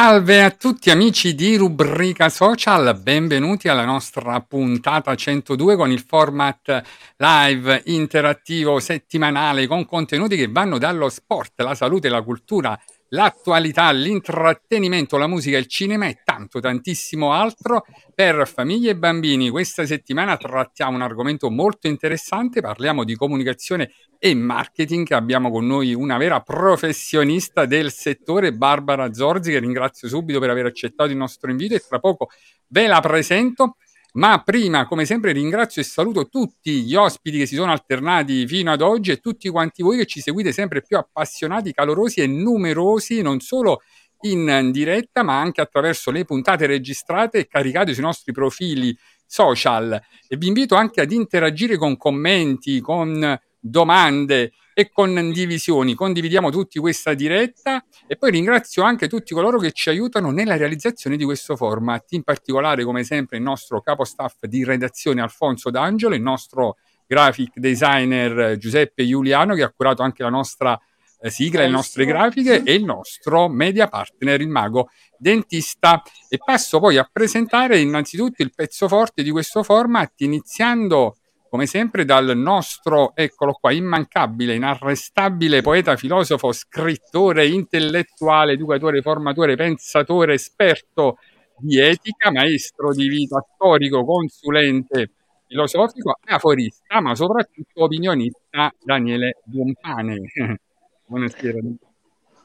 [0.00, 6.82] Salve a tutti amici di Rubrica Social, benvenuti alla nostra puntata 102 con il format
[7.16, 15.16] live interattivo settimanale con contenuti che vanno dallo sport, la salute, la cultura, l'attualità, l'intrattenimento,
[15.16, 19.50] la musica, il cinema e tanto tantissimo altro per famiglie e bambini.
[19.50, 25.10] Questa settimana trattiamo un argomento molto interessante, parliamo di comunicazione e marketing.
[25.12, 30.66] Abbiamo con noi una vera professionista del settore, Barbara Zorzi, che ringrazio subito per aver
[30.66, 32.28] accettato il nostro invito e tra poco
[32.68, 33.76] ve la presento.
[34.18, 38.72] Ma prima, come sempre, ringrazio e saluto tutti gli ospiti che si sono alternati fino
[38.72, 43.22] ad oggi e tutti quanti voi che ci seguite sempre più appassionati, calorosi e numerosi,
[43.22, 43.82] non solo
[44.22, 48.92] in diretta, ma anche attraverso le puntate registrate e caricate sui nostri profili
[49.24, 50.02] social.
[50.26, 55.94] E vi invito anche ad interagire con commenti, con domande e condivisioni.
[55.94, 61.16] Condividiamo tutti questa diretta e poi ringrazio anche tutti coloro che ci aiutano nella realizzazione
[61.16, 66.14] di questo format, in particolare come sempre il nostro capo staff di redazione Alfonso D'Angelo,
[66.14, 66.76] il nostro
[67.08, 70.80] graphic designer Giuseppe Giuliano che ha curato anche la nostra
[71.20, 76.00] eh, sigla, le nostre grafiche e il nostro media partner, il mago dentista.
[76.28, 81.16] E passo poi a presentare innanzitutto il pezzo forte di questo format, iniziando
[81.48, 90.34] come sempre dal nostro, eccolo qua, immancabile, inarrestabile poeta, filosofo, scrittore, intellettuale, educatore, formatore, pensatore,
[90.34, 91.16] esperto
[91.56, 95.12] di etica, maestro di vita, storico, consulente
[95.46, 100.20] filosofico, aforista, ma soprattutto opinionista, Daniele Buonpane.
[101.06, 101.58] Buonasera.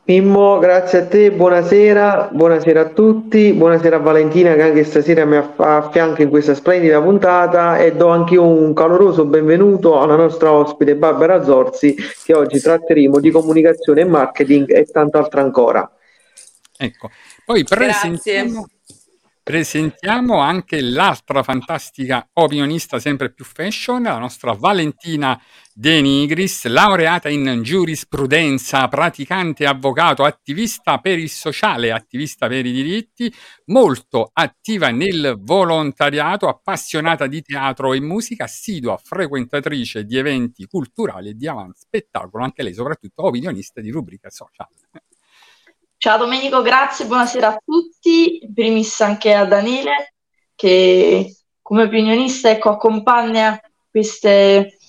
[0.06, 5.38] Mimmo, grazie a te, buonasera, buonasera a tutti, buonasera a Valentina che anche stasera mi
[5.38, 10.98] affianca in questa splendida puntata e do anche io un caloroso benvenuto alla nostra ospite
[10.98, 15.90] Barbara Zorzi che oggi tratteremo di comunicazione e marketing e tanto altro ancora.
[16.76, 17.10] Ecco,
[17.46, 18.68] poi presentiamo,
[19.44, 25.40] presentiamo anche l'altra fantastica opinionista sempre più fashion, la nostra Valentina
[25.74, 33.34] De Nigris, laureata in giurisprudenza, praticante avvocato, attivista per il sociale, attivista per i diritti,
[33.66, 41.34] molto attiva nel volontariato, appassionata di teatro e musica, assidua frequentatrice di eventi culturali e
[41.34, 44.76] di avanti spettacolo, anche lei soprattutto opinionista di rubrica sociale.
[46.04, 50.16] Ciao Domenico, grazie, buonasera a tutti, in primis anche a Daniele
[50.54, 53.58] che come opinionista ecco, accompagna
[53.90, 54.80] queste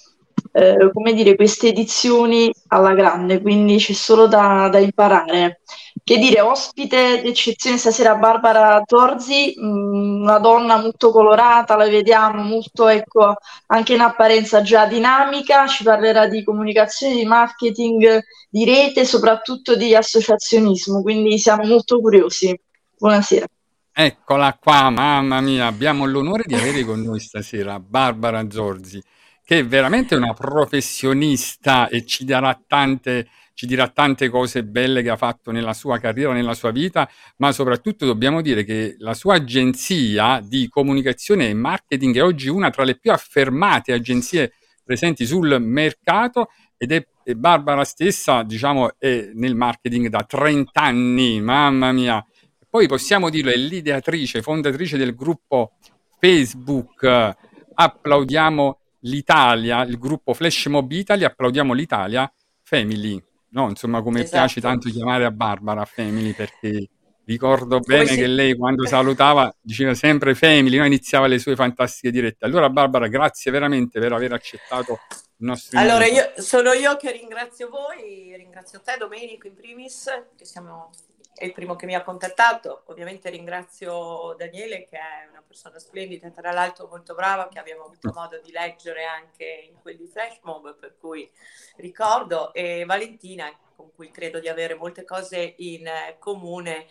[0.50, 5.60] eh, dire, queste edizioni alla grande, quindi c'è solo da, da imparare.
[6.06, 12.88] Che dire, ospite d'eccezione stasera Barbara Torzi, mm, una donna molto colorata, la vediamo molto,
[12.88, 13.36] ecco,
[13.68, 19.94] anche in apparenza già dinamica, ci parlerà di comunicazione, di marketing, di rete, soprattutto di
[19.94, 22.54] associazionismo, quindi siamo molto curiosi.
[22.98, 23.46] Buonasera.
[23.90, 29.02] Eccola qua, mamma mia, abbiamo l'onore di avere con noi stasera Barbara Zorzi
[29.46, 35.10] che è veramente una professionista e ci darà tante ci dirà tante cose belle che
[35.10, 37.08] ha fatto nella sua carriera, nella sua vita,
[37.38, 42.70] ma soprattutto dobbiamo dire che la sua agenzia di comunicazione e marketing è oggi una
[42.70, 44.52] tra le più affermate agenzie
[44.84, 51.40] presenti sul mercato ed è e Barbara stessa, diciamo, è nel marketing da 30 anni,
[51.40, 52.24] mamma mia.
[52.68, 55.72] Poi possiamo dirlo, è l'ideatrice, fondatrice del gruppo
[56.20, 57.34] Facebook.
[57.76, 62.30] Applaudiamo l'Italia, il gruppo Flash Mob Italy, applaudiamo l'Italia
[62.62, 63.22] Family.
[63.54, 64.38] No, insomma, come esatto.
[64.38, 66.88] piace tanto chiamare a Barbara Family perché
[67.24, 68.16] ricordo bene si...
[68.16, 70.84] che lei quando salutava diceva sempre Family, no?
[70.84, 72.44] iniziava le sue fantastiche dirette.
[72.44, 74.98] Allora Barbara, grazie veramente per aver accettato
[75.36, 80.44] il nostro Allora, io, sono io che ringrazio voi, ringrazio te Domenico in primis, che
[80.44, 80.90] siamo
[81.34, 82.82] è il primo che mi ha contattato.
[82.86, 88.12] Ovviamente ringrazio Daniele che è una persona splendida, tra l'altro molto brava, che abbiamo avuto
[88.12, 91.30] modo di leggere anche in quelli flash mob, per cui
[91.76, 95.88] ricordo, e Valentina con cui credo di avere molte cose in
[96.18, 96.86] comune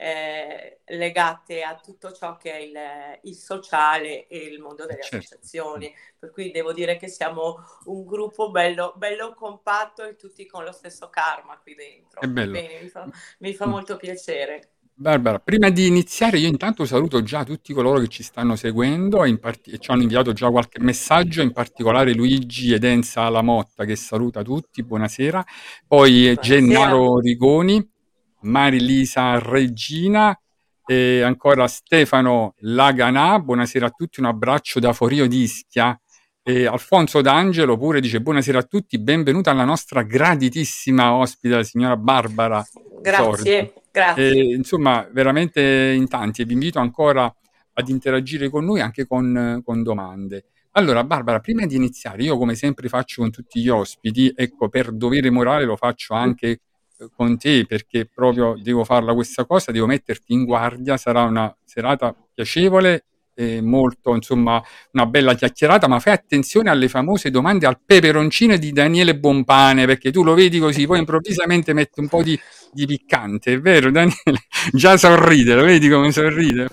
[0.00, 5.16] eh, legate a tutto ciò che è il, il, sociale e il mondo delle certo.
[5.16, 5.92] associazioni.
[6.16, 7.56] Per cui devo dire che siamo
[7.86, 12.20] un gruppo bello, bello compatto e tutti con lo stesso karma qui dentro.
[12.20, 12.52] È bello.
[12.52, 13.08] Bene, mi, fa,
[13.38, 14.70] mi fa molto piacere.
[14.94, 19.38] Barbara, prima di iniziare io intanto saluto già tutti coloro che ci stanno seguendo e,
[19.38, 23.94] part- e ci hanno inviato già qualche messaggio, in particolare Luigi ed Enza Lamotta che
[23.96, 25.44] saluta tutti, buonasera.
[25.86, 26.40] Poi buonasera.
[26.40, 27.88] Gennaro Rigoni,
[28.40, 30.38] Marilisa Regina
[30.86, 35.98] e ancora Stefano Laganà, buonasera a tutti, un abbraccio da Forio d'Ischia.
[36.42, 41.96] E Alfonso D'Angelo pure dice buonasera a tutti, benvenuta alla nostra graditissima ospite, la signora
[41.96, 42.66] Barbara.
[43.02, 43.72] Grazie, Sordi.
[43.90, 44.30] grazie.
[44.30, 47.30] E, insomma, veramente in tanti e vi invito ancora
[47.74, 50.46] ad interagire con noi anche con, con domande.
[50.72, 54.92] Allora, Barbara, prima di iniziare, io come sempre faccio con tutti gli ospiti, ecco, per
[54.92, 56.60] dovere morale lo faccio anche
[57.14, 62.14] con te perché proprio devo farla questa cosa, devo metterti in guardia, sarà una serata
[62.34, 63.04] piacevole
[63.60, 64.62] molto, insomma,
[64.92, 70.10] una bella chiacchierata, ma fai attenzione alle famose domande al peperoncino di Daniele Bompane, perché
[70.10, 72.38] tu lo vedi così, poi improvvisamente metti un po' di,
[72.72, 74.46] di piccante, è vero Daniele?
[74.72, 76.68] Già sorride, lo vedi come sorride?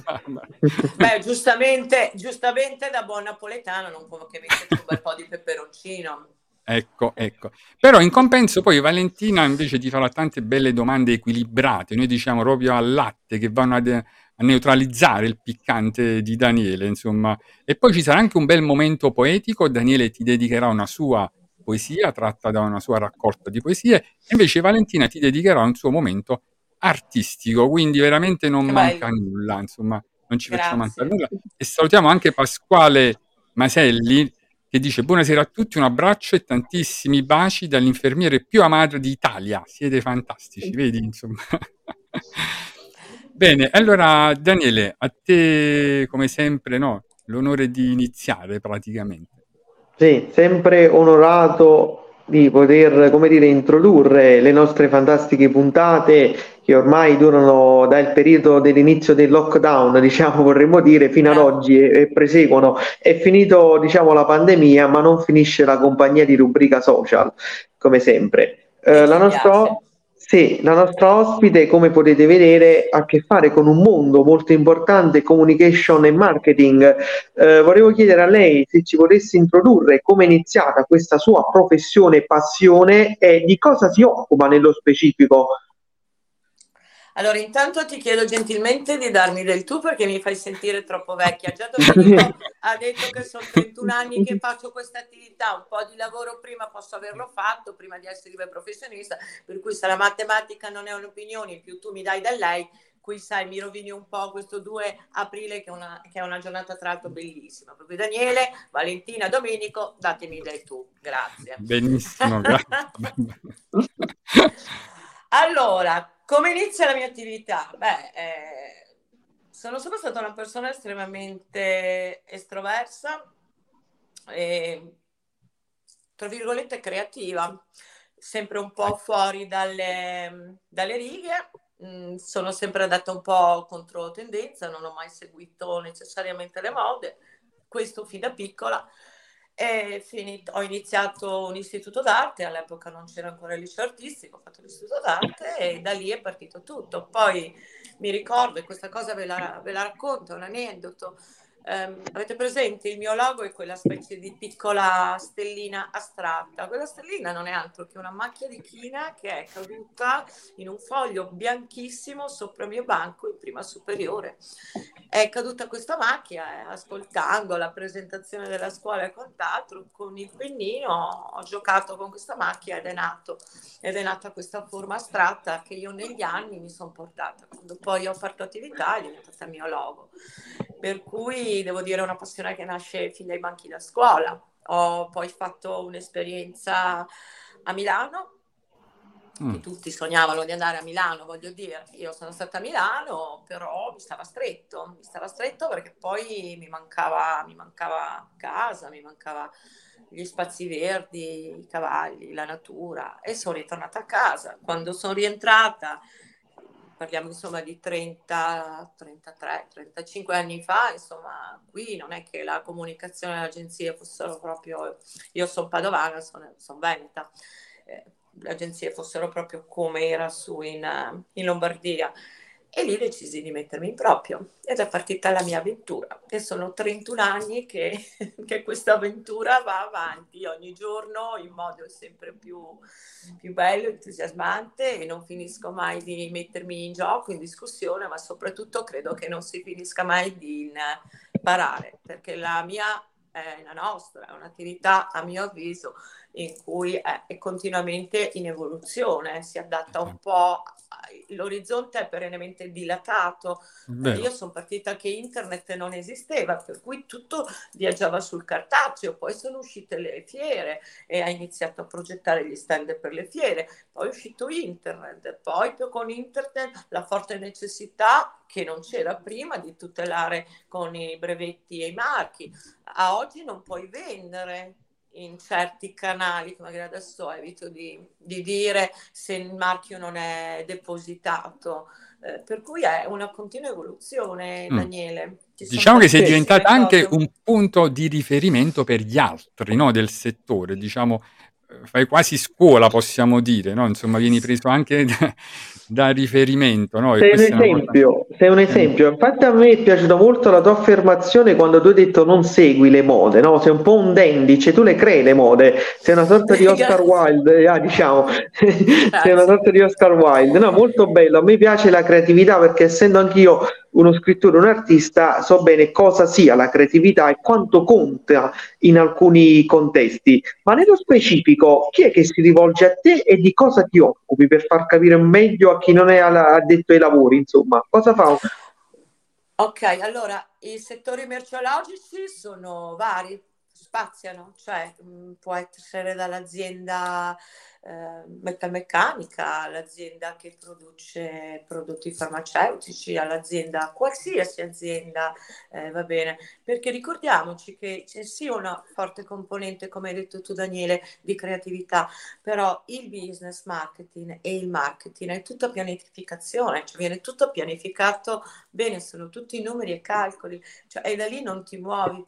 [0.95, 6.27] Beh, giustamente, giustamente da buon napoletano non può che mettere un bel po' di peperoncino.
[6.67, 7.51] Ecco, ecco.
[7.79, 12.73] Però in compenso poi Valentina invece ti farà tante belle domande equilibrate, noi diciamo proprio
[12.73, 14.03] al latte che vanno ad, a
[14.43, 17.37] neutralizzare il piccante di Daniele, insomma.
[17.63, 21.31] E poi ci sarà anche un bel momento poetico, Daniele ti dedicherà una sua
[21.63, 25.91] poesia tratta da una sua raccolta di poesie, e invece Valentina ti dedicherà un suo
[25.91, 26.41] momento
[26.79, 29.21] artistico, quindi veramente non che manca bello.
[29.21, 30.63] nulla, insomma, non ci Grazie.
[30.63, 31.27] facciamo mancare nulla.
[31.55, 33.19] E salutiamo anche Pasquale
[33.53, 34.31] Maselli,
[34.75, 39.63] che dice buonasera a tutti, un abbraccio e tantissimi baci dall'infermiere più amato d'Italia.
[39.65, 41.39] Siete fantastici, vedi insomma.
[43.31, 49.45] Bene, allora Daniele, a te come sempre no, l'onore di iniziare praticamente.
[49.95, 56.35] Sì, sempre onorato di poter, come dire, introdurre le nostre fantastiche puntate
[56.65, 62.01] che ormai durano dal periodo dell'inizio del lockdown, diciamo, vorremmo dire, fino ad oggi e,
[62.01, 62.77] e proseguono.
[62.99, 67.31] È finito, diciamo, la pandemia, ma non finisce la compagnia di rubrica social,
[67.77, 68.69] come sempre.
[68.83, 69.77] Eh, la nostra
[70.27, 74.53] sì, la nostra ospite, come potete vedere, ha a che fare con un mondo molto
[74.53, 76.95] importante, communication e marketing.
[77.35, 82.17] Eh, volevo chiedere a lei se ci volesse introdurre come è iniziata questa sua professione
[82.17, 85.49] e passione e di cosa si occupa nello specifico.
[87.17, 91.53] Allora, intanto ti chiedo gentilmente di darmi del tu perché mi fai sentire troppo vecchia.
[91.53, 95.95] Già Domenico ha detto che sono 31 anni che faccio questa attività, un po' di
[95.95, 100.87] lavoro prima posso averlo fatto, prima di essere professionista, per cui se la matematica non
[100.87, 102.69] è un'opinione, in più tu mi dai da lei,
[102.99, 106.39] qui sai, mi rovini un po' questo 2 aprile che è una, che è una
[106.39, 107.75] giornata tra l'altro bellissima.
[107.75, 110.89] Proprio Daniele, Valentina, Domenico, datemi del tu.
[110.99, 111.55] Grazie.
[111.59, 112.65] Benissimo, grazie.
[115.29, 117.71] allora, come inizia la mia attività?
[117.77, 118.97] Beh, eh,
[119.49, 123.23] sono sempre stata una persona estremamente estroversa
[124.27, 124.95] e,
[126.15, 127.65] tra virgolette, creativa,
[128.17, 131.51] sempre un po' fuori dalle, dalle righe.
[131.85, 137.17] Mm, sono sempre andata un po' contro tendenza, non ho mai seguito necessariamente le mode,
[137.67, 138.87] questo fin da piccola.
[140.01, 144.61] Finito, ho iniziato un istituto d'arte, all'epoca non c'era ancora il liceo artistico, ho fatto
[144.61, 147.07] l'istituto d'arte e da lì è partito tutto.
[147.07, 147.55] Poi
[147.99, 151.17] mi ricordo, e questa cosa ve la, ve la racconto, un aneddoto,
[151.67, 156.67] Um, avete presente il mio logo è quella specie di piccola stellina astratta.
[156.67, 160.23] Quella stellina non è altro che una macchia di china che è caduta
[160.57, 164.37] in un foglio bianchissimo sopra il mio banco in prima superiore.
[165.09, 171.31] È caduta questa macchia e ascoltando la presentazione della scuola e quant'altro, con il pennino
[171.33, 173.39] ho giocato con questa macchia ed è nato.
[173.81, 177.47] Ed è nata questa forma astratta che io negli anni mi sono portata.
[177.47, 180.09] Quando poi ho fatto attività è diventata il mio logo.
[180.79, 184.41] Per cui devo dire è una passione che nasce fin dai banchi da scuola.
[184.67, 187.05] Ho poi fatto un'esperienza
[187.63, 188.39] a Milano,
[189.43, 189.53] mm.
[189.53, 191.85] che tutti sognavano di andare a Milano, voglio dire.
[191.93, 196.67] Io sono stata a Milano, però mi stava stretto, mi stava stretto perché poi mi
[196.67, 199.49] mancava, mi mancava casa, mi mancava
[200.09, 204.57] gli spazi verdi, i cavalli, la natura e sono ritornata a casa.
[204.61, 205.99] Quando sono rientrata
[206.97, 213.35] parliamo insomma di 30, 33, 35 anni fa, insomma qui non è che la comunicazione
[213.35, 214.97] e le agenzie fossero proprio,
[215.33, 217.29] io sono padovana, sono, sono veneta,
[217.85, 218.03] eh,
[218.39, 222.11] le agenzie fossero proprio come era su in, in Lombardia.
[222.77, 226.19] E lì decisi di mettermi in proprio ed è partita la mia avventura.
[226.27, 227.97] E sono 31 anni che,
[228.45, 232.77] che questa avventura va avanti ogni giorno in modo sempre più,
[233.37, 238.83] più bello, entusiasmante e non finisco mai di mettermi in gioco, in discussione, ma soprattutto
[238.83, 240.69] credo che non si finisca mai di
[241.31, 243.01] imparare, perché la mia
[243.31, 245.95] è la nostra, è un'attività a mio avviso
[246.35, 250.63] in cui è, continuamente in evoluzione, si adatta un po'
[251.29, 253.61] l'orizzonte è perennemente dilatato.
[253.87, 254.19] Vero.
[254.19, 259.59] Io sono partita che internet non esisteva, per cui tutto viaggiava sul cartaceo, poi sono
[259.59, 264.09] uscite le fiere e ha iniziato a progettare gli stand per le fiere, poi è
[264.09, 270.95] uscito internet, poi con internet la forte necessità che non c'era prima di tutelare con
[270.95, 272.51] i brevetti e i marchi.
[272.97, 274.75] A oggi non puoi vendere
[275.15, 280.63] in certi canali, che magari adesso evito di, di dire se il marchio non è
[280.67, 281.87] depositato.
[282.21, 284.75] Eh, per cui è una continua evoluzione, mm.
[284.75, 285.37] Daniele.
[285.55, 290.09] Ci diciamo che sei diventata anche un punto di riferimento per gli altri no, del
[290.09, 291.21] settore, diciamo,
[291.83, 293.85] fai quasi scuola, possiamo dire, no?
[293.87, 295.05] Insomma, vieni preso anche
[295.87, 297.15] da, riferimento, no?
[297.17, 301.55] Sei un, esempio, sei un esempio, infatti a me è piaciuta molto la tua affermazione
[301.55, 303.59] quando tu hai detto non segui le mode, no?
[303.59, 306.65] Sei un po' un dandy, cioè tu le crei le mode, sei una sorta di
[306.65, 310.71] Oscar Wilde, ah, diciamo, sei una sorta di Oscar Wilde, no?
[310.71, 313.59] Molto bello, a me piace la creatività perché essendo anch'io
[313.95, 319.65] uno scrittore, un artista, so bene cosa sia la creatività e quanto conta in alcuni
[319.65, 320.43] contesti.
[320.63, 324.47] Ma nello specifico, chi è che si rivolge a te e di cosa ti occupi
[324.47, 327.83] per far capire meglio a chi non è addetto ai lavori, insomma?
[327.89, 328.37] Cosa fa?
[329.57, 333.41] Ok, allora i settori merceologici sono vari,
[333.95, 337.37] spaziano, cioè mh, mm, può essere dall'azienda
[337.81, 345.33] eh, metalmeccanica, l'azienda che produce prodotti farmaceutici, all'azienda, qualsiasi azienda
[345.71, 350.53] eh, va bene, perché ricordiamoci che c'è sì una forte componente, come hai detto tu
[350.53, 352.09] Daniele, di creatività,
[352.41, 358.99] però il business marketing e il marketing è tutta pianificazione, cioè viene tutto pianificato bene,
[358.99, 362.25] sono tutti numeri e calcoli, cioè, e da lì non ti muovi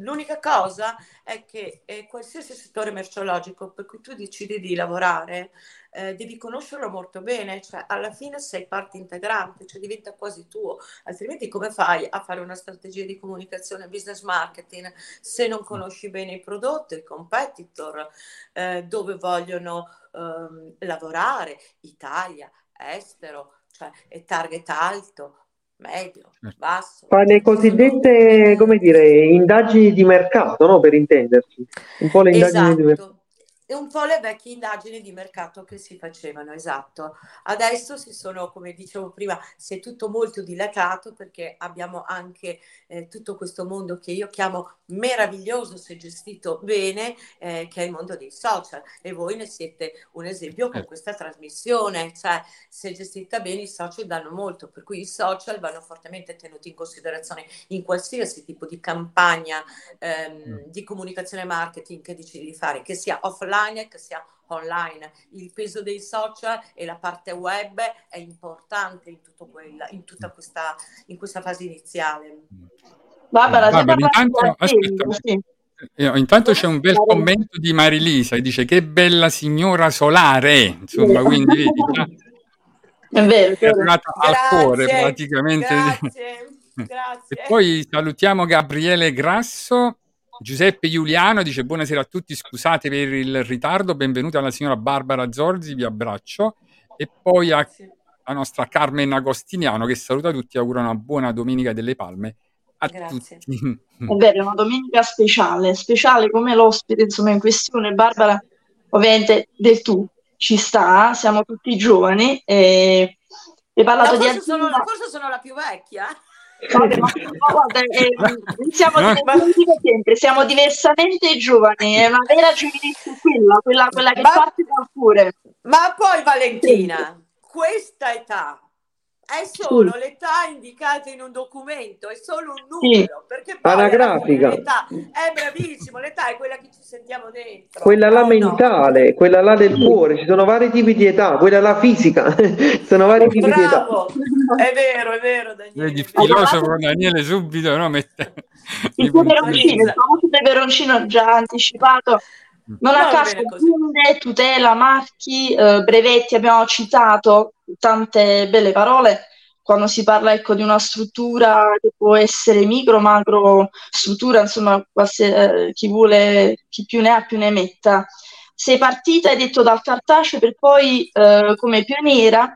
[0.00, 5.50] L'unica cosa è che eh, qualsiasi settore merceologico per cui tu decidi di lavorare,
[5.92, 10.78] eh, devi conoscerlo molto bene, cioè alla fine sei parte integrante, cioè diventa quasi tuo,
[11.04, 16.34] altrimenti come fai a fare una strategia di comunicazione, business marketing, se non conosci bene
[16.34, 18.08] i prodotti, i competitor,
[18.52, 23.90] eh, dove vogliono ehm, lavorare, Italia, estero, cioè
[24.24, 25.49] target alto,
[25.80, 26.56] medio, certo.
[26.58, 27.06] basso.
[27.08, 30.80] Fa le cosiddette, come dire, indagini di mercato, no?
[30.80, 31.66] Per intenderci.
[32.00, 32.76] Un po' le indagini esatto.
[32.76, 33.19] di mercato
[33.74, 37.16] un po' le vecchie indagini di mercato che si facevano, esatto.
[37.44, 42.58] Adesso si sono, come dicevo prima, si è tutto molto dilatato perché abbiamo anche
[42.88, 47.92] eh, tutto questo mondo che io chiamo meraviglioso se gestito bene, eh, che è il
[47.92, 50.84] mondo dei social e voi ne siete un esempio con eh.
[50.84, 55.80] questa trasmissione, cioè se gestita bene i social danno molto, per cui i social vanno
[55.80, 59.62] fortemente tenuti in considerazione in qualsiasi tipo di campagna
[59.98, 60.58] ehm, mm.
[60.66, 65.12] di comunicazione e marketing che decidi di fare, che sia offline offline che sia online.
[65.32, 70.74] Il peso dei social e la parte web è importante in, quella, in tutta questa,
[71.06, 72.38] in questa fase iniziale.
[73.28, 75.40] Barbara, Barbara intanto, aspetta, sì.
[75.94, 81.22] Eh, intanto c'è un bel commento di Marilisa che dice che bella signora solare, insomma,
[81.22, 81.70] quindi vedi,
[83.10, 85.66] è vero, è arrivata al cuore praticamente.
[85.74, 86.48] Grazie.
[86.86, 87.36] Grazie.
[87.36, 89.99] E poi salutiamo Gabriele Grasso.
[90.42, 95.74] Giuseppe Giuliano dice buonasera a tutti, scusate per il ritardo, benvenuti alla signora Barbara Zorzi,
[95.74, 96.56] vi abbraccio.
[96.96, 97.68] E poi a,
[98.24, 102.36] la nostra Carmen Agostiniano che saluta tutti e augura una buona Domenica delle Palme
[102.78, 103.38] a Grazie.
[103.38, 103.78] tutti.
[104.00, 108.42] È vero, è una domenica speciale, speciale come l'ospite insomma in questione, Barbara,
[108.90, 110.06] ovviamente del tu
[110.38, 113.18] ci sta, siamo tutti giovani e
[113.74, 116.06] hai parlato forse di sono, forse sono la più vecchia.
[116.72, 117.08] Vabbè, ma,
[117.50, 118.10] guarda, eh,
[118.70, 119.14] siamo, no,
[119.82, 124.88] sempre, siamo diversamente giovani, è una vera giovinezza quella, quella, quella che ma, parte dal
[124.92, 125.34] cuore.
[125.62, 128.60] Ma poi Valentina, questa età
[129.30, 129.98] è solo sì.
[129.98, 133.26] l'età indicata in un documento, è solo un numero, sì.
[133.28, 134.48] perché poi anagrafica.
[134.48, 137.80] L'età è bravissimo, l'età è quella che ci sentiamo dentro.
[137.80, 139.14] Quella là no, mentale, no.
[139.14, 142.34] quella là del cuore, ci sono vari tipi di età, quella là fisica,
[142.84, 144.06] sono vari tipi Bravo.
[144.14, 144.64] di età.
[144.64, 145.84] È vero, è vero Daniele.
[145.86, 147.88] Vedi, filosofo Daniele subito, no?
[147.88, 148.32] Mette...
[148.96, 152.18] Il peperoncino, il famoso peperoncino già anticipato.
[152.78, 153.36] Non a caso,
[154.18, 159.26] tutela, marchi, eh, brevetti, abbiamo citato tante belle parole.
[159.62, 165.24] Quando si parla ecco, di una struttura che può essere micro, macro struttura, insomma, quasi,
[165.24, 168.06] eh, chi vuole, chi più ne ha più ne metta.
[168.54, 172.52] Sei partita, hai detto, dal cartaceo per poi, eh, come pioniera,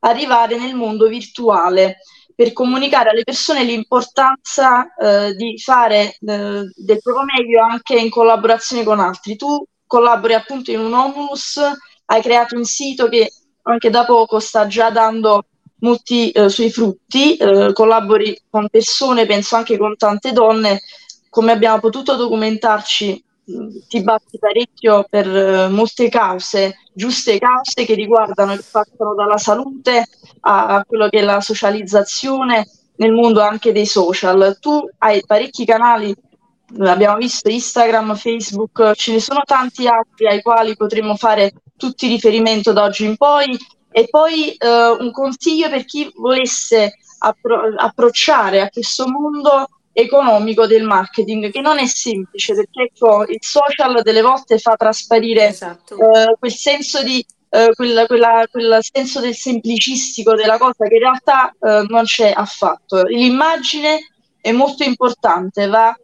[0.00, 1.98] arrivare nel mondo virtuale
[2.38, 8.84] per comunicare alle persone l'importanza eh, di fare eh, del proprio meglio anche in collaborazione
[8.84, 9.34] con altri.
[9.34, 11.60] Tu collabori appunto in un Omnus,
[12.04, 13.28] hai creato un sito che
[13.62, 15.46] anche da poco sta già dando
[15.80, 20.82] molti eh, suoi frutti, eh, collabori con persone, penso anche con tante donne,
[21.30, 23.24] come abbiamo potuto documentarci
[23.88, 30.06] ti batti parecchio per uh, molte cause, giuste cause che riguardano e passano dalla salute
[30.40, 34.58] a, a, quello che è la socializzazione nel mondo anche dei social.
[34.60, 36.14] Tu hai parecchi canali,
[36.80, 42.72] abbiamo visto Instagram, Facebook, ce ne sono tanti altri ai quali potremmo fare tutti riferimento
[42.72, 43.56] da oggi in poi
[43.90, 50.84] e poi uh, un consiglio per chi volesse appro- approcciare a questo mondo economico del
[50.84, 55.96] marketing, che non è semplice perché ecco, il social delle volte fa trasparire esatto.
[55.96, 61.00] eh, quel senso di eh, quella, quella, quel senso del semplicistico della cosa che in
[61.00, 63.02] realtà eh, non c'è affatto.
[63.02, 65.96] L'immagine è molto importante, va,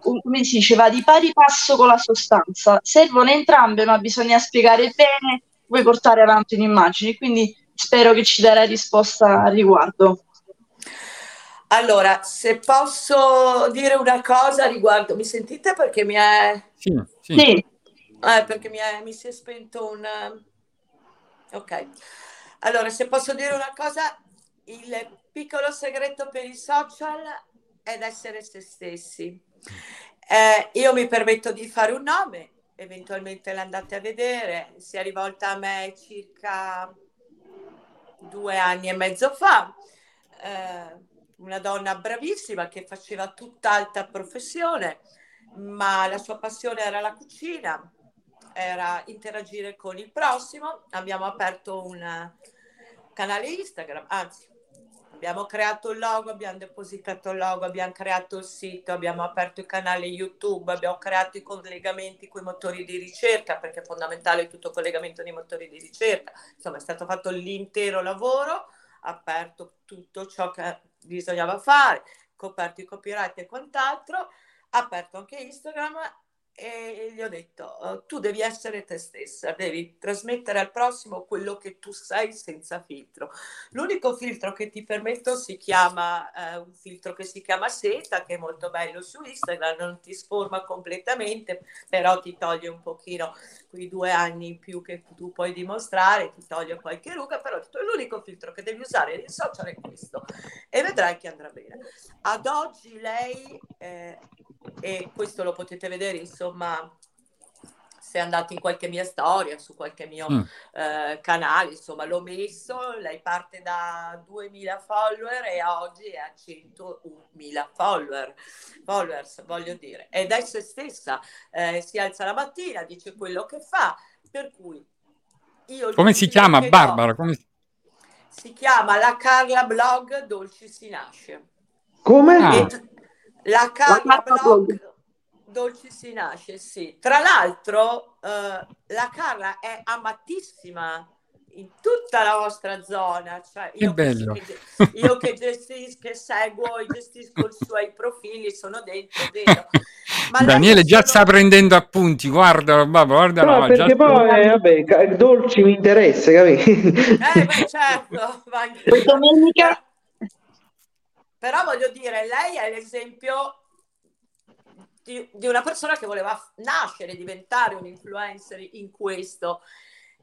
[0.00, 2.78] come si dice, va di pari passo con la sostanza.
[2.82, 8.62] Servono entrambe, ma bisogna spiegare bene, vuoi portare avanti un'immagine, quindi spero che ci darà
[8.62, 10.22] risposta al riguardo.
[11.68, 16.62] Allora, se posso dire una cosa riguardo, mi sentite perché mi è...
[16.74, 17.38] Sì, sì.
[17.38, 17.66] sì.
[18.20, 20.06] Eh, perché mi, è, mi si è spento un...
[21.52, 21.86] Ok.
[22.60, 24.18] Allora, se posso dire una cosa,
[24.64, 27.22] il piccolo segreto per i social
[27.82, 29.40] è essere se stessi.
[30.26, 35.50] Eh, io mi permetto di fare un nome, eventualmente l'andate a vedere, si è rivolta
[35.50, 36.92] a me circa
[38.18, 39.74] due anni e mezzo fa.
[40.42, 41.07] Eh,
[41.38, 45.00] una donna bravissima che faceva tutt'alta professione,
[45.56, 47.92] ma la sua passione era la cucina,
[48.52, 50.84] era interagire con il prossimo.
[50.90, 52.32] Abbiamo aperto un
[53.12, 54.48] canale Instagram, anzi
[55.12, 59.66] abbiamo creato il logo, abbiamo depositato il logo, abbiamo creato il sito, abbiamo aperto il
[59.66, 64.68] canale YouTube, abbiamo creato i collegamenti con i motori di ricerca, perché è fondamentale tutto
[64.68, 66.32] il collegamento dei motori di ricerca.
[66.54, 68.68] Insomma, è stato fatto l'intero lavoro,
[69.02, 72.02] aperto tutto ciò che bisognava fare,
[72.36, 74.28] coperto i copyright e quant'altro,
[74.70, 75.94] aperto anche Instagram
[76.60, 81.56] e gli ho detto uh, tu devi essere te stessa, devi trasmettere al prossimo quello
[81.56, 83.30] che tu sei senza filtro.
[83.70, 88.34] L'unico filtro che ti permetto si chiama uh, un filtro che si chiama seta, che
[88.34, 93.36] è molto bello su Instagram, non ti sforma completamente, però ti toglie un pochino
[93.70, 98.20] quei due anni in più che tu puoi dimostrare, ti toglie qualche ruga, però l'unico
[98.20, 100.24] filtro che devi usare nei social è questo
[100.68, 101.78] e vedrai che andrà bene.
[102.22, 104.18] Ad oggi lei eh,
[104.80, 106.90] e questo lo potete vedere insomma
[108.08, 110.40] se andate in qualche mia storia, su qualche mio mm.
[110.72, 117.68] eh, canale, insomma l'ho messo, lei parte da 2000 follower e oggi è a 101.000
[117.74, 118.34] follower,
[118.82, 123.60] followers, voglio dire, ed è se stessa, eh, si alza la mattina, dice quello che
[123.60, 123.94] fa,
[124.30, 124.82] per cui
[125.66, 125.92] io...
[125.92, 127.14] Come si chiama Barbara?
[127.14, 127.38] Come...
[128.30, 131.48] Si chiama la Carla Blog Dolci si nasce.
[132.00, 132.36] Come?
[132.36, 132.66] Ah.
[133.44, 134.88] La Carla Blog
[135.50, 136.98] Dolci si nasce, sì.
[137.00, 141.06] Tra l'altro, eh, la Carla è amatissima
[141.54, 143.40] in tutta la vostra zona.
[143.40, 144.14] Cioè, io, che
[144.94, 149.66] io che gestisco, che seguo e gestisco i suoi profili, sono dentro, vedo.
[150.32, 151.08] Ma Daniele già sono...
[151.08, 156.70] sta prendendo appunti, guarda, guarda no, no, perché poi, eh, vabbè, dolci mi interessa, capito?
[156.70, 158.42] Eh, beh, certo.
[159.04, 159.82] Domenica...
[161.38, 163.62] Però voglio dire, lei è l'esempio
[165.02, 169.62] di, di, una persona che voleva nascere, diventare un influencer in questo.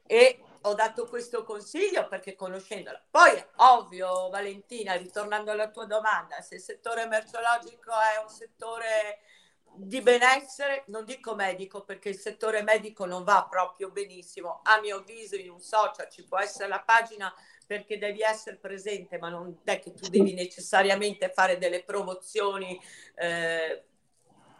[0.06, 3.02] E ho dato questo consiglio perché conoscendola.
[3.10, 9.20] Poi, ovvio, Valentina, ritornando alla tua domanda, se il settore merceologico è un settore
[9.78, 14.98] di benessere, non dico medico perché il settore medico non va proprio benissimo, a mio
[14.98, 17.32] avviso in un social ci può essere la pagina
[17.66, 22.80] perché devi essere presente, ma non è che tu devi necessariamente fare delle promozioni
[23.16, 23.84] eh,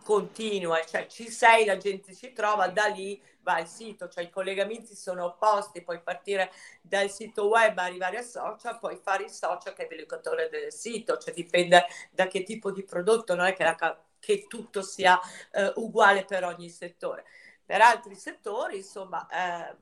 [0.03, 4.31] continue, cioè ci sei, la gente ci trova, da lì va al sito, cioè i
[4.31, 9.73] collegamenti sono opposti, puoi partire dal sito web, arrivare al social, poi fare il social
[9.73, 13.64] che è l'educatore del sito, cioè dipende da che tipo di prodotto, non è che,
[13.64, 15.19] la, che tutto sia
[15.53, 17.25] eh, uguale per ogni settore.
[17.64, 19.77] Per altri settori, insomma, eh,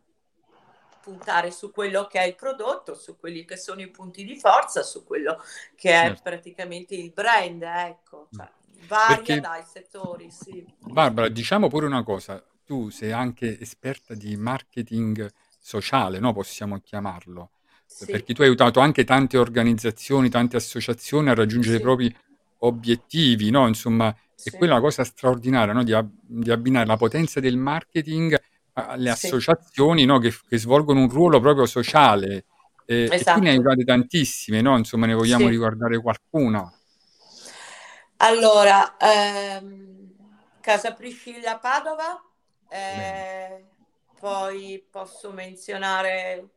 [1.04, 4.82] puntare su quello che è il prodotto, su quelli che sono i punti di forza,
[4.82, 5.36] su quello
[5.74, 6.22] che è certo.
[6.22, 8.28] praticamente il brand, ecco.
[8.34, 8.48] Cioè,
[8.88, 9.40] varia Perché...
[9.40, 10.64] dai settori, sì.
[10.78, 16.32] Barbara, diciamo pure una cosa, tu sei anche esperta di marketing sociale, no?
[16.32, 17.50] possiamo chiamarlo,
[17.84, 18.06] sì.
[18.06, 21.80] perché tu hai aiutato anche tante organizzazioni, tante associazioni a raggiungere sì.
[21.80, 22.16] i propri
[22.60, 23.66] obiettivi, no?
[23.66, 24.48] insomma, sì.
[24.48, 25.84] è quella cosa straordinaria no?
[25.84, 28.40] di, di, abbinare la potenza del marketing
[28.74, 30.18] alle associazioni no?
[30.18, 32.44] che, che, svolgono un ruolo proprio sociale.
[32.86, 33.30] Eh, esatto.
[33.30, 34.76] E tu ne hai aiutate tantissime, no?
[34.76, 36.70] insomma ne vogliamo ricordare qualcuna.
[38.18, 40.12] Allora, ehm,
[40.60, 42.22] Casa Priscilla Padova,
[42.68, 43.64] eh,
[44.18, 46.48] poi posso menzionare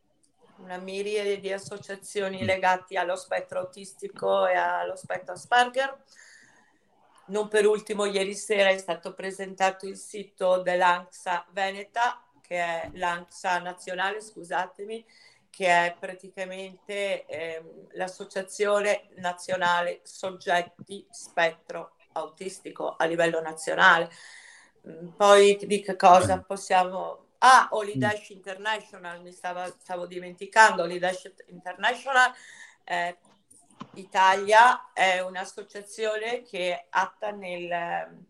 [0.58, 2.46] una miriade di associazioni mm.
[2.46, 5.96] legate allo spettro autistico e allo spettro Asperger.
[7.28, 13.60] Non per ultimo, ieri sera è stato presentato il sito dell'ANXA Veneta, che è l'ANXA
[13.60, 15.06] nazionale, scusatemi,
[15.50, 24.10] che è praticamente ehm, l'Associazione Nazionale Soggetti Spettro Autistico a livello nazionale.
[24.88, 27.26] Mm, poi di che cosa possiamo...
[27.40, 32.34] Ah, Holidash International, mi stava, stavo dimenticando, Holidash International
[32.84, 33.18] eh,
[34.00, 38.26] Italia è un'associazione che è atta nel,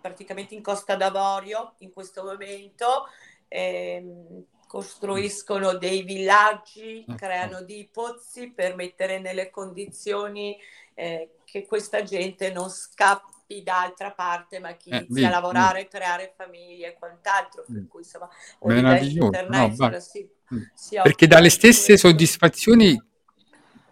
[0.00, 3.08] praticamente in Costa d'Avorio in questo momento,
[3.48, 10.58] eh, costruiscono dei villaggi, creano dei pozzi per mettere nelle condizioni
[10.94, 15.90] eh, che questa gente non scappi d'altra parte, ma che eh, inizia a lavorare, vedi.
[15.90, 17.64] creare famiglie e quant'altro.
[17.66, 18.28] Per cui insomma,
[19.88, 21.02] no, sì, mm.
[21.02, 23.00] perché dalle stesse soddisfazioni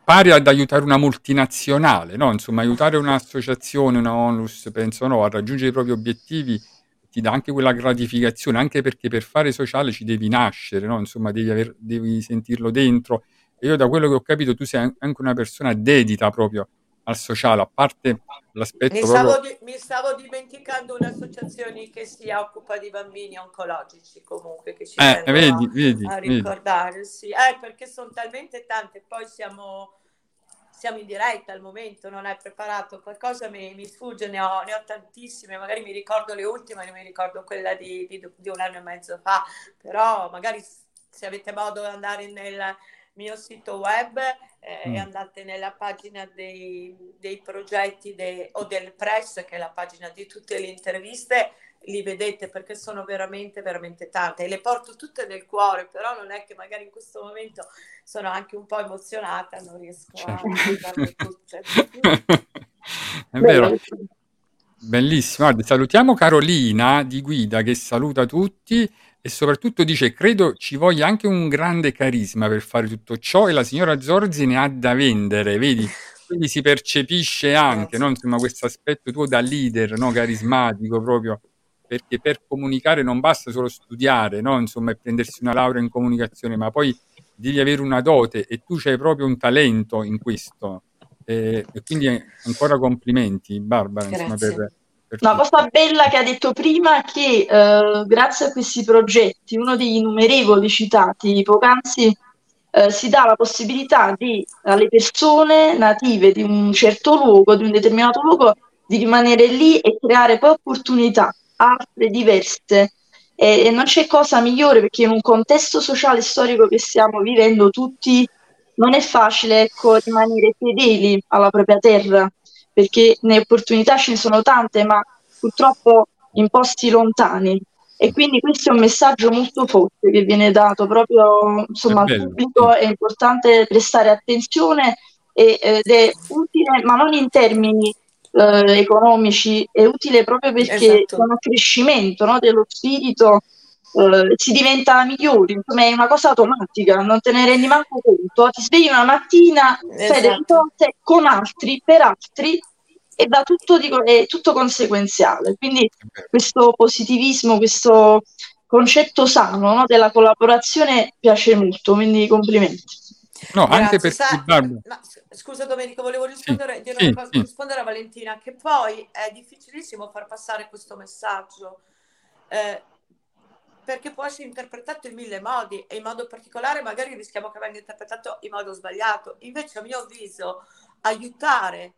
[0.05, 2.33] pari ad aiutare una multinazionale, no?
[2.33, 6.61] Insomma, aiutare un'associazione, una onlus, penso no, a raggiungere i propri obiettivi
[7.11, 10.99] ti dà anche quella gratificazione, anche perché per fare sociale ci devi nascere, no?
[10.99, 13.25] Insomma, devi, aver, devi sentirlo dentro.
[13.59, 16.69] E io da quello che ho capito tu sei anche una persona dedita proprio
[17.05, 18.95] al sociale, a parte l'aspetto...
[18.95, 19.51] Mi stavo, proprio...
[19.51, 25.23] di, mi stavo dimenticando un'associazione che si occupa di bambini oncologici comunque, che ci eh,
[25.27, 27.29] vedi, a, vedi, a ricordare, sì.
[27.29, 29.95] Eh, perché sono talmente tante, poi siamo,
[30.71, 34.75] siamo, in diretta al momento, non è preparato, qualcosa mi, mi sfugge, ne ho, ne
[34.75, 38.61] ho, tantissime, magari mi ricordo le ultime, non mi ricordo quella di, di, di un
[38.61, 39.45] anno e mezzo fa,
[39.77, 40.65] però magari
[41.13, 42.77] se avete modo di andare nel
[43.15, 44.19] mio sito web
[44.61, 44.95] eh, mm.
[44.95, 50.09] e andate nella pagina dei, dei progetti de, o del press, che è la pagina
[50.11, 51.53] di tutte le interviste,
[51.87, 56.31] li vedete perché sono veramente, veramente tante e le porto tutte nel cuore, però non
[56.31, 57.67] è che magari in questo momento
[58.05, 60.33] sono anche un po' emozionata, non riesco certo.
[60.33, 61.63] a guardarle tutte.
[63.31, 63.77] è vero.
[64.85, 68.93] Bellissimo, Guarda, salutiamo Carolina di Guida che saluta tutti
[69.25, 73.53] e soprattutto dice credo ci voglia anche un grande carisma per fare tutto ciò e
[73.53, 75.89] la signora Zorzi ne ha da vendere, vedi?
[76.27, 78.09] Quindi si percepisce anche no?
[78.09, 80.11] Insomma, questo aspetto tuo da leader no?
[80.11, 81.41] carismatico proprio
[81.87, 84.59] perché per comunicare non basta solo studiare no?
[84.59, 86.97] Insomma, e prendersi una laurea in comunicazione ma poi
[87.33, 90.83] devi avere una dote e tu c'hai proprio un talento in questo
[91.25, 92.09] e, e quindi
[92.45, 94.73] ancora complimenti Barbara insomma, per,
[95.21, 99.77] una cosa bella che ha detto prima è che eh, grazie a questi progetti, uno
[99.77, 102.17] degli innumerevoli citati poc'anzi,
[102.71, 107.73] eh, si dà la possibilità di, alle persone native di un certo luogo, di un
[107.73, 108.55] determinato luogo,
[108.87, 112.95] di rimanere lì e creare poi opportunità altre diverse.
[113.35, 117.21] E, e non c'è cosa migliore perché in un contesto sociale e storico che stiamo
[117.21, 118.27] vivendo tutti
[118.77, 122.31] non è facile ecco, rimanere fedeli alla propria terra
[122.73, 125.03] perché le opportunità ce ne sono tante ma
[125.39, 127.61] purtroppo in posti lontani.
[127.97, 132.75] E quindi questo è un messaggio molto forte che viene dato proprio insomma, al pubblico,
[132.75, 134.97] è importante prestare attenzione
[135.33, 137.95] ed è utile, ma non in termini
[138.33, 141.17] eh, economici, è utile proprio perché esatto.
[141.17, 143.41] è un accrescimento no, dello spirito,
[143.95, 148.51] eh, si diventa migliori, insomma è una cosa automatica, non te ne rendi manco conto,
[148.51, 150.13] ti svegli una mattina, esatto.
[150.13, 152.61] fai delle cose con altri, per altri
[153.15, 155.55] e da tutto, dico, è tutto conseguenziale.
[155.57, 155.89] Quindi
[156.29, 158.23] questo positivismo, questo
[158.67, 163.01] concetto sano no, della collaborazione piace molto, quindi complimenti.
[163.55, 164.81] No, Grazie, anche per sa, ma,
[165.31, 167.41] scusa Domenico, volevo rispondere, sì, sì, cosa, sì.
[167.41, 171.81] rispondere, a Valentina che poi è difficilissimo far passare questo messaggio
[172.49, 172.83] eh,
[173.85, 177.79] perché può essere interpretato in mille modi e in modo particolare magari rischiamo che venga
[177.79, 179.37] interpretato in modo sbagliato.
[179.41, 180.65] Invece a mio avviso
[181.03, 181.95] aiutare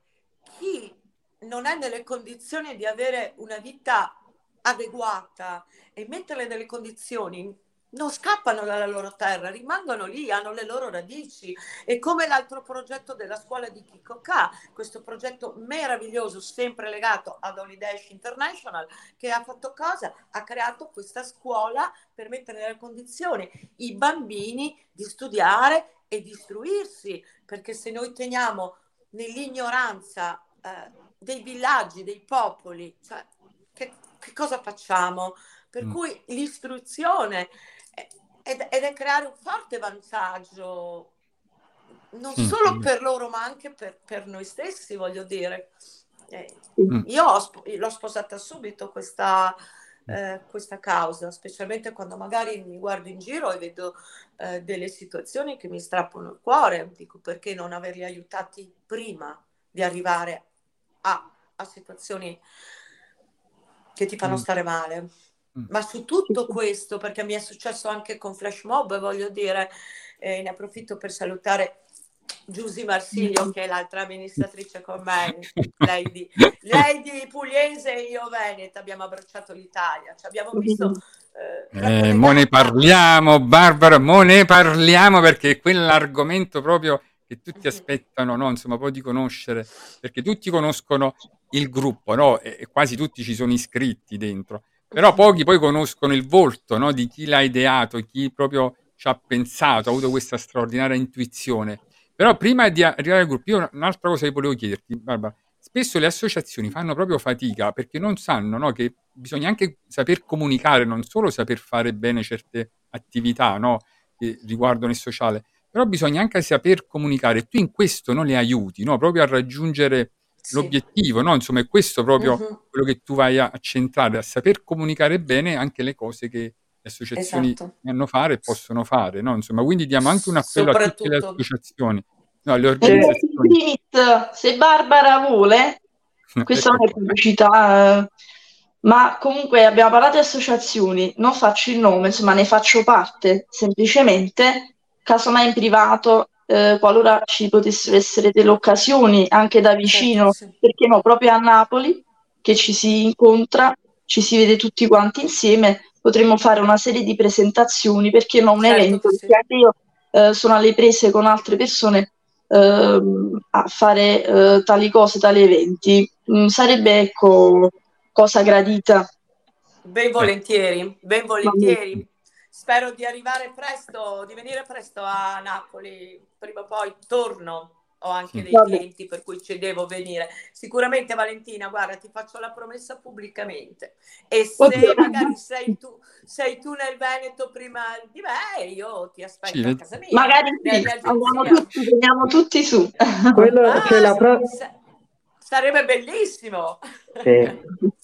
[0.59, 0.95] chi
[1.41, 4.17] non è nelle condizioni di avere una vita
[4.63, 7.55] adeguata e metterle nelle condizioni
[7.95, 11.57] non scappano dalla loro terra, rimangono lì, hanno le loro radici.
[11.85, 17.59] E come l'altro progetto della scuola di Kiko K, questo progetto meraviglioso, sempre legato ad
[17.59, 20.13] Holidash International, che ha fatto cosa?
[20.31, 27.25] Ha creato questa scuola per mettere nelle condizioni i bambini di studiare e di istruirsi,
[27.45, 28.77] perché se noi teniamo
[29.11, 33.25] nell'ignoranza eh, dei villaggi, dei popoli, cioè,
[33.73, 35.35] che, che cosa facciamo?
[35.71, 35.93] Per mm.
[35.93, 37.49] cui l'istruzione
[38.45, 41.13] ed, ed è creare un forte vantaggio
[42.11, 42.47] non mm.
[42.47, 45.71] solo per loro ma anche per, per noi stessi, voglio dire.
[46.29, 47.03] Eh, mm.
[47.07, 49.55] Io ho, l'ho sposata subito questa,
[50.07, 53.95] eh, questa causa, specialmente quando magari mi guardo in giro e vedo
[54.37, 59.83] eh, delle situazioni che mi strappano il cuore, dico perché non averli aiutati prima di
[59.83, 60.45] arrivare
[61.03, 62.39] a, a situazioni
[63.95, 64.39] che ti fanno mm.
[64.39, 65.09] stare male.
[65.59, 65.67] Mm.
[65.69, 69.71] Ma su tutto questo, perché mi è successo anche con Flash Mob, voglio dire,
[70.19, 71.85] eh, ne approfitto per salutare
[72.47, 75.39] Giusy Marsiglio, che è l'altra amministratrice con me,
[75.79, 76.29] lei di,
[76.63, 80.93] lei di Pugliese e io Veneta, abbiamo abbracciato l'Italia, cioè abbiamo visto...
[81.73, 88.37] Eh, eh, mo ne parliamo, Barbara, mo ne parliamo perché quell'argomento proprio che tutti aspettano,
[88.37, 88.51] no?
[88.51, 89.67] insomma, poi di conoscere,
[90.01, 91.15] perché tutti conoscono
[91.51, 92.41] il gruppo, no?
[92.41, 94.65] e, e quasi tutti ci sono iscritti dentro
[94.95, 99.15] però pochi poi conoscono il volto no, di chi l'ha ideato, chi proprio ci ha
[99.27, 101.81] pensato, ha avuto questa straordinaria intuizione.
[102.15, 106.07] Però prima di arrivare al gruppo, io un'altra cosa che volevo chiederti, Barbara, spesso le
[106.07, 111.29] associazioni fanno proprio fatica perché non sanno no, che bisogna anche saper comunicare, non solo
[111.29, 113.79] saper fare bene certe attività no,
[114.17, 117.49] che riguardano il sociale, però bisogna anche saper comunicare.
[117.49, 120.13] Tu in questo non le aiuti, no, proprio a raggiungere
[120.45, 120.55] sì.
[120.57, 121.35] l'obiettivo, no?
[121.35, 122.61] Insomma, è questo proprio uh-huh.
[122.71, 126.55] quello che tu vai a, centrare, a saper comunicare bene anche le cose che le
[126.91, 127.77] associazioni esatto.
[127.87, 129.35] hanno fare e possono fare, no?
[129.35, 132.05] Insomma, quindi diamo anche un appello a tutte le associazioni.
[132.43, 133.81] No, le organizzazioni.
[134.33, 135.81] Se Barbara vuole,
[136.45, 138.09] questa non è pubblicità, eh,
[138.81, 144.77] ma comunque abbiamo parlato di associazioni, non faccio il nome, insomma ne faccio parte semplicemente,
[145.03, 150.59] casomai in privato eh, qualora ci potessero essere delle occasioni anche da vicino, certo, sì.
[150.61, 152.03] perché no, proprio a Napoli,
[152.41, 157.15] che ci si incontra, ci si vede tutti quanti insieme, potremmo fare una serie di
[157.15, 159.19] presentazioni, perché no, un certo, evento, sì.
[159.21, 159.75] perché anche io
[160.11, 162.13] eh, sono alle prese con altre persone
[162.49, 163.01] eh,
[163.51, 166.11] a fare eh, tali cose, tali eventi.
[166.31, 167.71] Mm, sarebbe, ecco,
[168.13, 169.09] cosa gradita.
[169.83, 172.07] Ben volentieri, ben volentieri.
[172.49, 177.71] Spero di arrivare presto, di venire presto a Napoli, prima o poi torno.
[178.05, 178.67] Ho anche dei Vabbè.
[178.67, 180.29] clienti per cui ci devo venire.
[180.53, 183.95] Sicuramente Valentina, guarda, ti faccio la promessa pubblicamente.
[184.29, 184.93] E se Oddio.
[184.95, 187.81] magari sei tu, sei tu nel Veneto prima
[188.13, 189.65] di me, io ti aspetto sì.
[189.65, 190.09] a casa mia.
[190.13, 192.91] Magari sì, andiamo tutti, andiamo tutti su.
[193.33, 194.41] Quello ah, la pro-
[195.39, 196.81] sarebbe bellissimo.
[197.23, 197.93] Sì.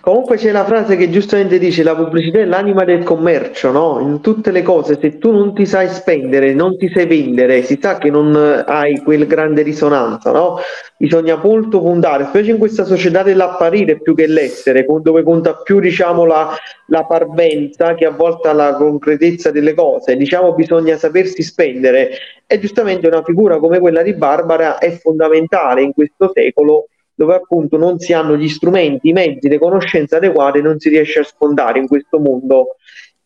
[0.00, 3.98] Comunque c'è la frase che giustamente dice la pubblicità è l'anima del commercio, no?
[4.00, 7.78] In tutte le cose, se tu non ti sai spendere, non ti sai vendere, si
[7.80, 10.58] sa che non hai quel grande risonanza, no?
[10.96, 16.24] Bisogna molto puntare, specie in questa società dell'apparire più che l'essere, dove conta più diciamo
[16.24, 16.54] la,
[16.86, 20.16] la parvenza che a volte la concretezza delle cose.
[20.16, 22.10] Diciamo bisogna sapersi spendere
[22.46, 26.86] e giustamente una figura come quella di Barbara è fondamentale in questo secolo
[27.20, 31.18] dove appunto non si hanno gli strumenti, i mezzi, le conoscenze adeguate, non si riesce
[31.18, 32.76] a sfondare in questo mondo.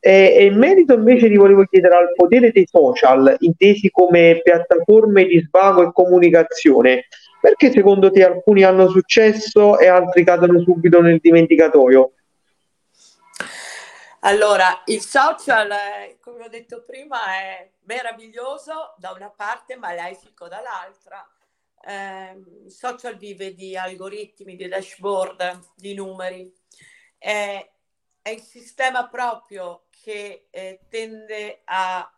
[0.01, 5.27] E, e in merito invece ti volevo chiedere al potere dei social, intesi come piattaforme
[5.27, 7.07] di svago e comunicazione,
[7.41, 12.11] perché secondo te alcuni hanno successo e altri cadono subito nel dimenticatoio?
[14.23, 15.69] Allora, il social,
[16.21, 21.25] come ho detto prima, è meraviglioso da una parte, ma lesico dall'altra.
[21.87, 26.53] Eh, il social vive di algoritmi, di dashboard, di numeri.
[27.19, 27.71] È,
[28.23, 32.09] è il sistema proprio che eh, tende a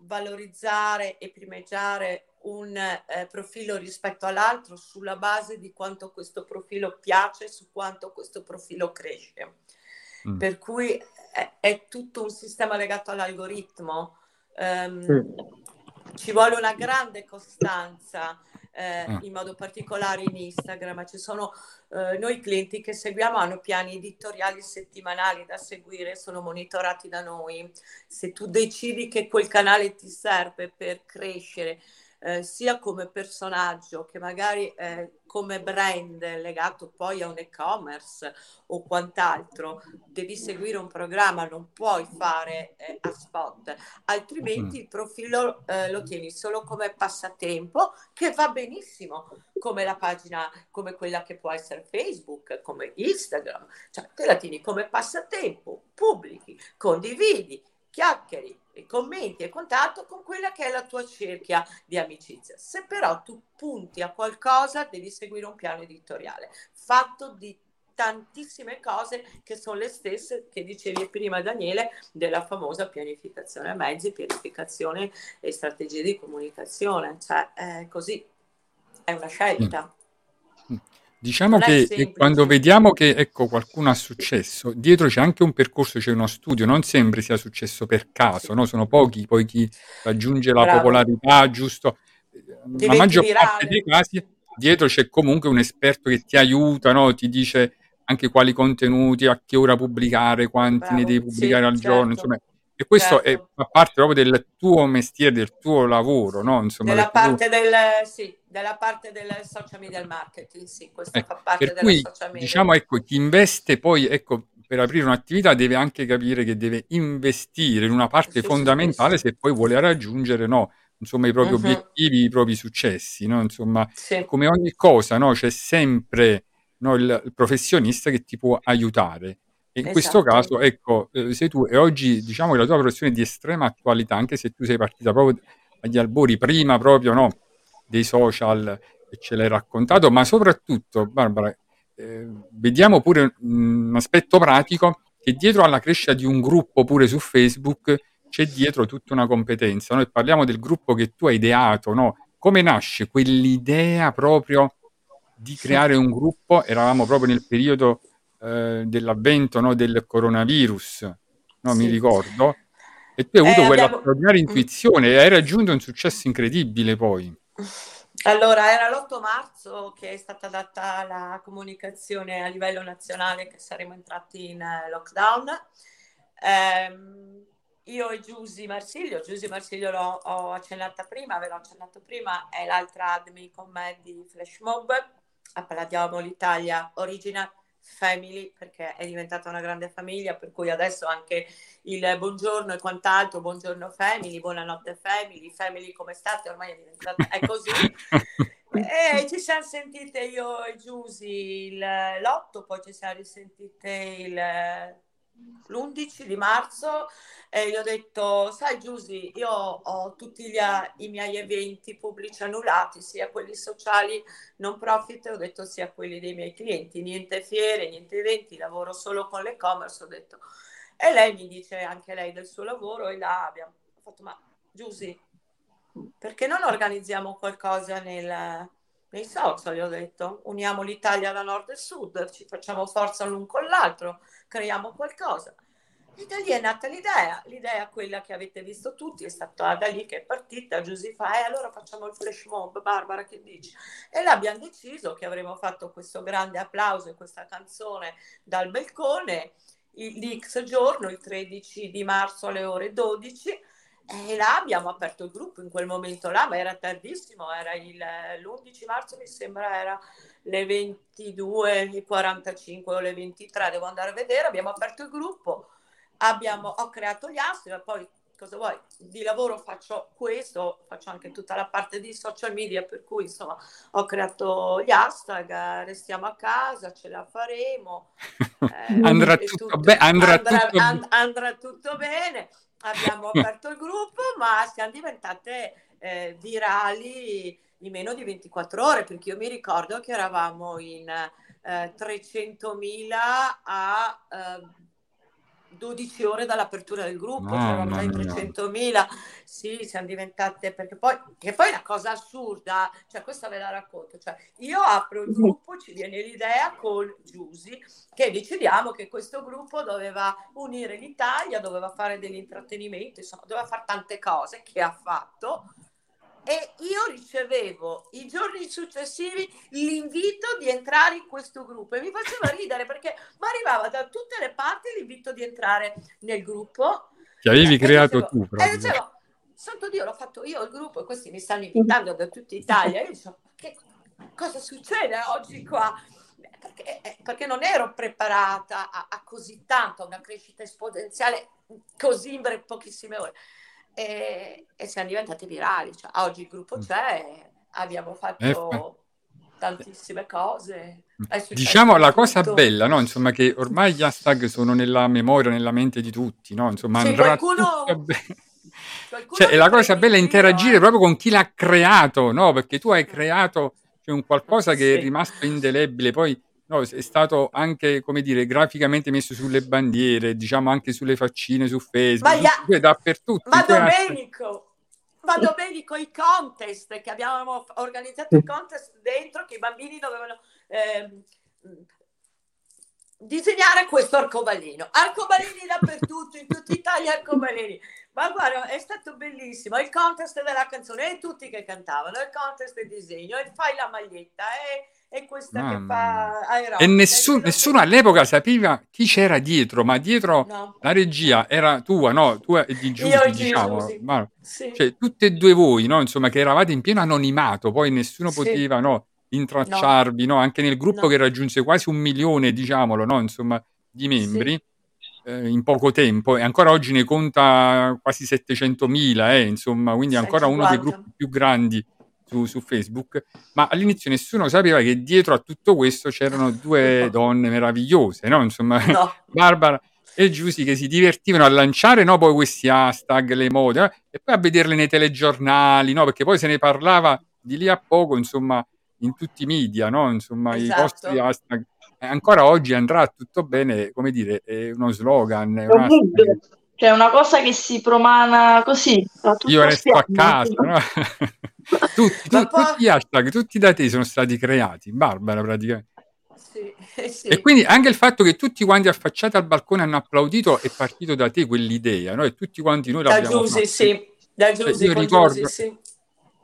[0.00, 7.48] valorizzare e primeggiare un eh, profilo rispetto all'altro sulla base di quanto questo profilo piace,
[7.48, 9.56] su quanto questo profilo cresce.
[10.28, 10.38] Mm.
[10.38, 14.18] Per cui è, è, tutto un sistema legato all'algoritmo.
[14.56, 15.34] Um, mm.
[16.14, 18.40] Ci vuole una grande costanza,
[18.74, 19.18] eh, mm.
[19.22, 21.06] in modo particolare in Instagram.
[21.06, 21.52] Ci sono
[21.90, 27.70] eh, noi clienti che seguiamo hanno piani editoriali settimanali da seguire, sono monitorati da noi.
[28.06, 31.80] Se tu decidi che quel canale ti serve per crescere,
[32.24, 38.34] eh, sia come personaggio che magari eh, come brand legato poi a un e-commerce
[38.66, 45.64] o quant'altro, devi seguire un programma, non puoi fare eh, a spot, altrimenti il profilo
[45.66, 51.36] eh, lo tieni solo come passatempo, che va benissimo, come la pagina, come quella che
[51.36, 59.42] può essere Facebook, come Instagram, cioè te la tieni come passatempo, pubblichi, condividi, chiacchieri, commenti
[59.42, 62.56] e contatto con quella che è la tua cerchia di amicizia.
[62.56, 67.56] Se però tu punti a qualcosa, devi seguire un piano editoriale fatto di
[67.94, 74.12] tantissime cose che sono le stesse che dicevi prima Daniele della famosa pianificazione a mezzi,
[74.12, 78.24] pianificazione e strategie di comunicazione, cioè è così,
[79.04, 79.94] è una scelta.
[81.24, 86.12] Diciamo che quando vediamo che ecco, qualcuno ha successo, dietro c'è anche un percorso, c'è
[86.12, 88.66] uno studio, non sempre sia successo per caso, no?
[88.66, 89.66] sono pochi poi chi
[90.02, 90.80] raggiunge la Bravo.
[90.80, 91.96] popolarità, giusto?
[92.30, 93.46] Diventi la maggior virale.
[93.46, 97.14] parte dei casi dietro c'è comunque un esperto che ti aiuta, no?
[97.14, 100.94] ti dice anche quali contenuti, a che ora pubblicare, quanti Bravo.
[100.96, 101.88] ne devi pubblicare sì, al certo.
[101.88, 102.38] giorno, insomma
[102.76, 103.28] e questo certo.
[103.28, 106.60] è, fa parte proprio del tuo mestiere, del tuo lavoro, no?
[106.60, 107.50] Insomma, della, parte tu...
[107.50, 107.72] del,
[108.04, 112.28] sì, della parte del social media marketing, sì, questo ecco, fa parte della cui, social
[112.28, 112.46] media.
[112.46, 117.86] Diciamo, ecco, chi investe poi, ecco, per aprire un'attività deve anche capire che deve investire
[117.86, 120.70] in una parte sì, fondamentale sì, se poi vuole raggiungere, no?
[120.98, 121.58] Insomma, i propri uh-huh.
[121.58, 123.40] obiettivi, i propri successi, no?
[123.40, 123.90] Insomma,
[124.24, 125.32] come ogni cosa, no?
[125.32, 126.44] C'è sempre
[126.78, 129.38] no, il, il professionista che ti può aiutare
[129.72, 129.90] e in esatto.
[129.90, 133.22] questo caso, ecco, eh, sei tu e oggi diciamo che la tua professione è di
[133.22, 135.42] estrema attualità, anche se tu sei partita proprio
[135.80, 137.30] agli albori, prima proprio no,
[137.94, 138.78] dei social
[139.08, 141.56] e ce l'hai raccontato, ma soprattutto, Barbara,
[141.94, 147.20] eh, vediamo pure un aspetto pratico che dietro alla crescita di un gruppo pure su
[147.20, 147.96] Facebook
[148.28, 149.94] c'è dietro tutta una competenza.
[149.94, 152.16] Noi parliamo del gruppo che tu hai ideato, no?
[152.36, 154.74] Come nasce quell'idea proprio
[155.36, 156.64] di creare un gruppo?
[156.64, 158.00] Eravamo proprio nel periodo
[158.40, 161.14] eh, dell'avvento no, del coronavirus,
[161.60, 161.78] no, sì.
[161.78, 162.56] mi ricordo,
[163.14, 164.00] e tu hai avuto eh, quella abbiamo...
[164.00, 164.46] straordinaria mm.
[164.48, 167.32] intuizione e hai raggiunto un successo incredibile poi.
[168.24, 173.94] Allora, era l'8 marzo che è stata data la comunicazione a livello nazionale che saremmo
[173.94, 175.48] entrati in eh, lockdown.
[176.40, 176.98] Eh,
[177.84, 182.64] io e Giusy Marsiglio, Giusy Marsiglio l'ho ho accennata prima, ve l'ho accennato prima, è
[182.64, 184.92] l'altra admin con me di Flash Mob,
[185.56, 187.48] Appaladiamo l'Italia Original
[187.84, 191.46] family perché è diventata una grande famiglia per cui adesso anche
[191.82, 196.48] il buongiorno e quant'altro buongiorno family buonanotte family family come state?
[196.48, 197.70] Ormai è diventata è così.
[198.76, 204.34] E ci siamo sentite io e Giusy l'8 poi ci siamo risentite il
[205.68, 207.08] l'11 di marzo
[207.48, 210.58] e gli ho detto, sai Giusy, io ho tutti gli,
[210.98, 214.22] i miei eventi pubblici annullati, sia quelli sociali
[214.56, 219.28] non profit, ho detto sia quelli dei miei clienti, niente fiere, niente eventi, lavoro solo
[219.28, 220.38] con l'e-commerce, ho detto.
[220.96, 223.72] E lei mi dice anche lei del suo lavoro e là abbiamo
[224.02, 224.38] fatto, ma
[224.70, 225.18] Giusy,
[226.18, 228.68] perché non organizziamo qualcosa nel,
[229.10, 233.46] nei social, gli ho detto, uniamo l'Italia da nord e sud, ci facciamo forza l'un
[233.46, 234.20] con l'altro,
[234.54, 235.52] creiamo qualcosa.
[236.16, 239.88] E da lì è nata l'idea, l'idea quella che avete visto tutti, è stata da
[239.88, 243.72] lì che è partita, Giusy fa, e allora facciamo il flash mob, Barbara che dici?
[244.10, 249.54] E là abbiamo deciso che avremmo fatto questo grande applauso e questa canzone dal balcone,
[249.94, 253.60] l'X giorno, il 13 di marzo alle ore 12,
[254.06, 257.96] E là abbiamo aperto il gruppo in quel momento là, ma era tardissimo, era il,
[257.96, 259.98] l'11 marzo mi sembra, era
[260.44, 265.70] le 22.45 o le 23, devo andare a vedere, abbiamo aperto il gruppo,
[266.18, 271.54] abbiamo, ho creato gli astri, poi cosa vuoi, di lavoro faccio questo, faccio anche tutta
[271.54, 273.56] la parte di social media, per cui insomma
[273.92, 278.10] ho creato gli hashtag, restiamo a casa, ce la faremo.
[278.64, 282.48] Eh, andrà, tutto, tutto, be- andrà, andrà, tutto and- andrà, tutto bene,
[282.80, 289.30] abbiamo aperto il gruppo, ma siamo diventate eh, virali in meno di 24 ore, perché
[289.30, 293.10] io mi ricordo che eravamo in eh, 300.000
[293.64, 294.26] a...
[294.30, 294.82] Eh,
[295.76, 299.06] 12 ore dall'apertura del gruppo, oh, c'eravamo già in 300.000,
[299.44, 303.70] sì, siamo diventate, perché poi, che poi è una cosa assurda, cioè questa ve la
[303.70, 307.78] racconto, cioè io apro il gruppo, ci viene l'idea con Giusy,
[308.14, 314.18] che decidiamo che questo gruppo doveva unire l'Italia, doveva fare dell'intrattenimento, insomma, doveva fare tante
[314.18, 315.74] cose che ha fatto,
[316.44, 322.54] e io ricevevo i giorni successivi l'invito di entrare in questo gruppo e mi faceva
[322.54, 327.08] ridere perché mi arrivava da tutte le parti l'invito di entrare nel gruppo.
[327.40, 328.72] Che avevi creato dicevo, tu proprio.
[328.72, 329.12] E dicevo,
[329.54, 333.02] santo Dio, l'ho fatto io il gruppo e questi mi stanno invitando da tutta Italia.
[333.02, 333.76] Io dicevo, che
[334.34, 335.94] cosa succede oggi qua?
[336.60, 341.48] Perché, eh, perché non ero preparata a, a così tanto, a una crescita esponenziale
[341.98, 343.34] così in pochissime ore
[343.94, 345.92] e, e siamo diventati virali.
[345.96, 346.80] Cioè, oggi il gruppo mm.
[346.80, 348.94] c'è, abbiamo fatto eh,
[349.58, 351.04] tantissime cose.
[351.50, 352.98] Diciamo la cosa bella, no?
[353.00, 356.70] Insomma, che ormai gli hashtag sono nella memoria, nella mente di tutti, no?
[356.70, 357.84] Insomma, sì, andrà qualcuno...
[359.36, 360.80] Cioè, la cosa bella è interagire eh.
[360.80, 362.52] proprio con chi l'ha creato, no?
[362.52, 363.74] Perché tu hai creato
[364.04, 364.98] cioè, un qualcosa che sì.
[364.98, 366.42] è rimasto indelebile, poi
[366.74, 371.78] No, è stato anche, come dire, graficamente messo sulle bandiere, diciamo anche sulle faccine su
[371.78, 372.80] Facebook, ma ya...
[372.80, 373.48] dappertutto.
[373.48, 374.74] Ma Domenico,
[375.20, 381.22] ma Domenico, i contest che abbiamo organizzato, i contest dentro che i bambini dovevano eh,
[383.18, 384.88] disegnare questo arcobaleno.
[384.90, 387.80] Arcobaleni dappertutto, in tutta Italia arcobaleni.
[388.14, 389.78] Ma guarda, è stato bellissimo.
[389.78, 393.88] Il contest della canzone e tutti che cantavano, il contest del disegno, e fai la
[393.88, 396.78] maglietta, e è questa Mamma che fa aerobica.
[396.78, 400.76] E nessun, nessuno all'epoca sapeva chi c'era dietro, ma dietro no.
[400.80, 402.40] la regia era tua, no?
[402.40, 403.86] Tua e di Giusy, diciamo.
[404.00, 404.72] Ma, sì.
[404.74, 406.00] Cioè, tutte e due voi, no?
[406.00, 408.42] Insomma, che eravate in pieno anonimato, poi nessuno sì.
[408.42, 409.06] poteva, no?
[409.28, 410.38] Intracciarvi, no.
[410.38, 413.20] Anche nel gruppo che raggiunse quasi un milione, diciamolo, no?
[413.20, 414.52] Insomma, di membri.
[414.52, 414.62] Sì.
[415.26, 420.46] Eh, in poco tempo e ancora oggi ne conta quasi 700.000, eh, insomma, quindi ancora
[420.46, 421.82] uno dei gruppi più grandi
[422.26, 427.48] su, su, Facebook, ma all'inizio nessuno sapeva che dietro a tutto questo c'erano due donne
[427.48, 428.42] meravigliose, no?
[428.42, 429.14] Insomma, no.
[429.30, 429.80] Barbara
[430.14, 433.92] e Giusy che si divertivano a lanciare no, poi questi hashtag, le mode, eh?
[434.10, 436.04] e poi a vederle nei telegiornali, no?
[436.04, 438.64] Perché poi se ne parlava di lì a poco, insomma,
[438.98, 440.10] in tutti i media, no?
[440.10, 440.78] Insomma, esatto.
[440.78, 441.64] i vostri hashtag.
[441.98, 445.58] Ancora oggi andrà tutto bene, come dire, è uno slogan.
[445.58, 445.88] È un
[446.76, 449.06] cioè una cosa che si promana così.
[449.46, 450.78] Io resto a casa, no?
[451.94, 452.64] tutti, tu, poi...
[452.64, 455.92] tutti gli hashtag, tutti da te sono stati creati, Barbara praticamente.
[456.36, 456.74] Sì,
[457.08, 457.26] sì.
[457.28, 461.14] E quindi anche il fatto che tutti quanti affacciati al balcone hanno applaudito è partito
[461.14, 462.24] da te quell'idea, no?
[462.24, 464.12] E tutti quanti noi da l'abbiamo Giusy, sì.
[464.34, 465.76] Da cioè, Giusy, cioè, ricordo, Giusy, sì.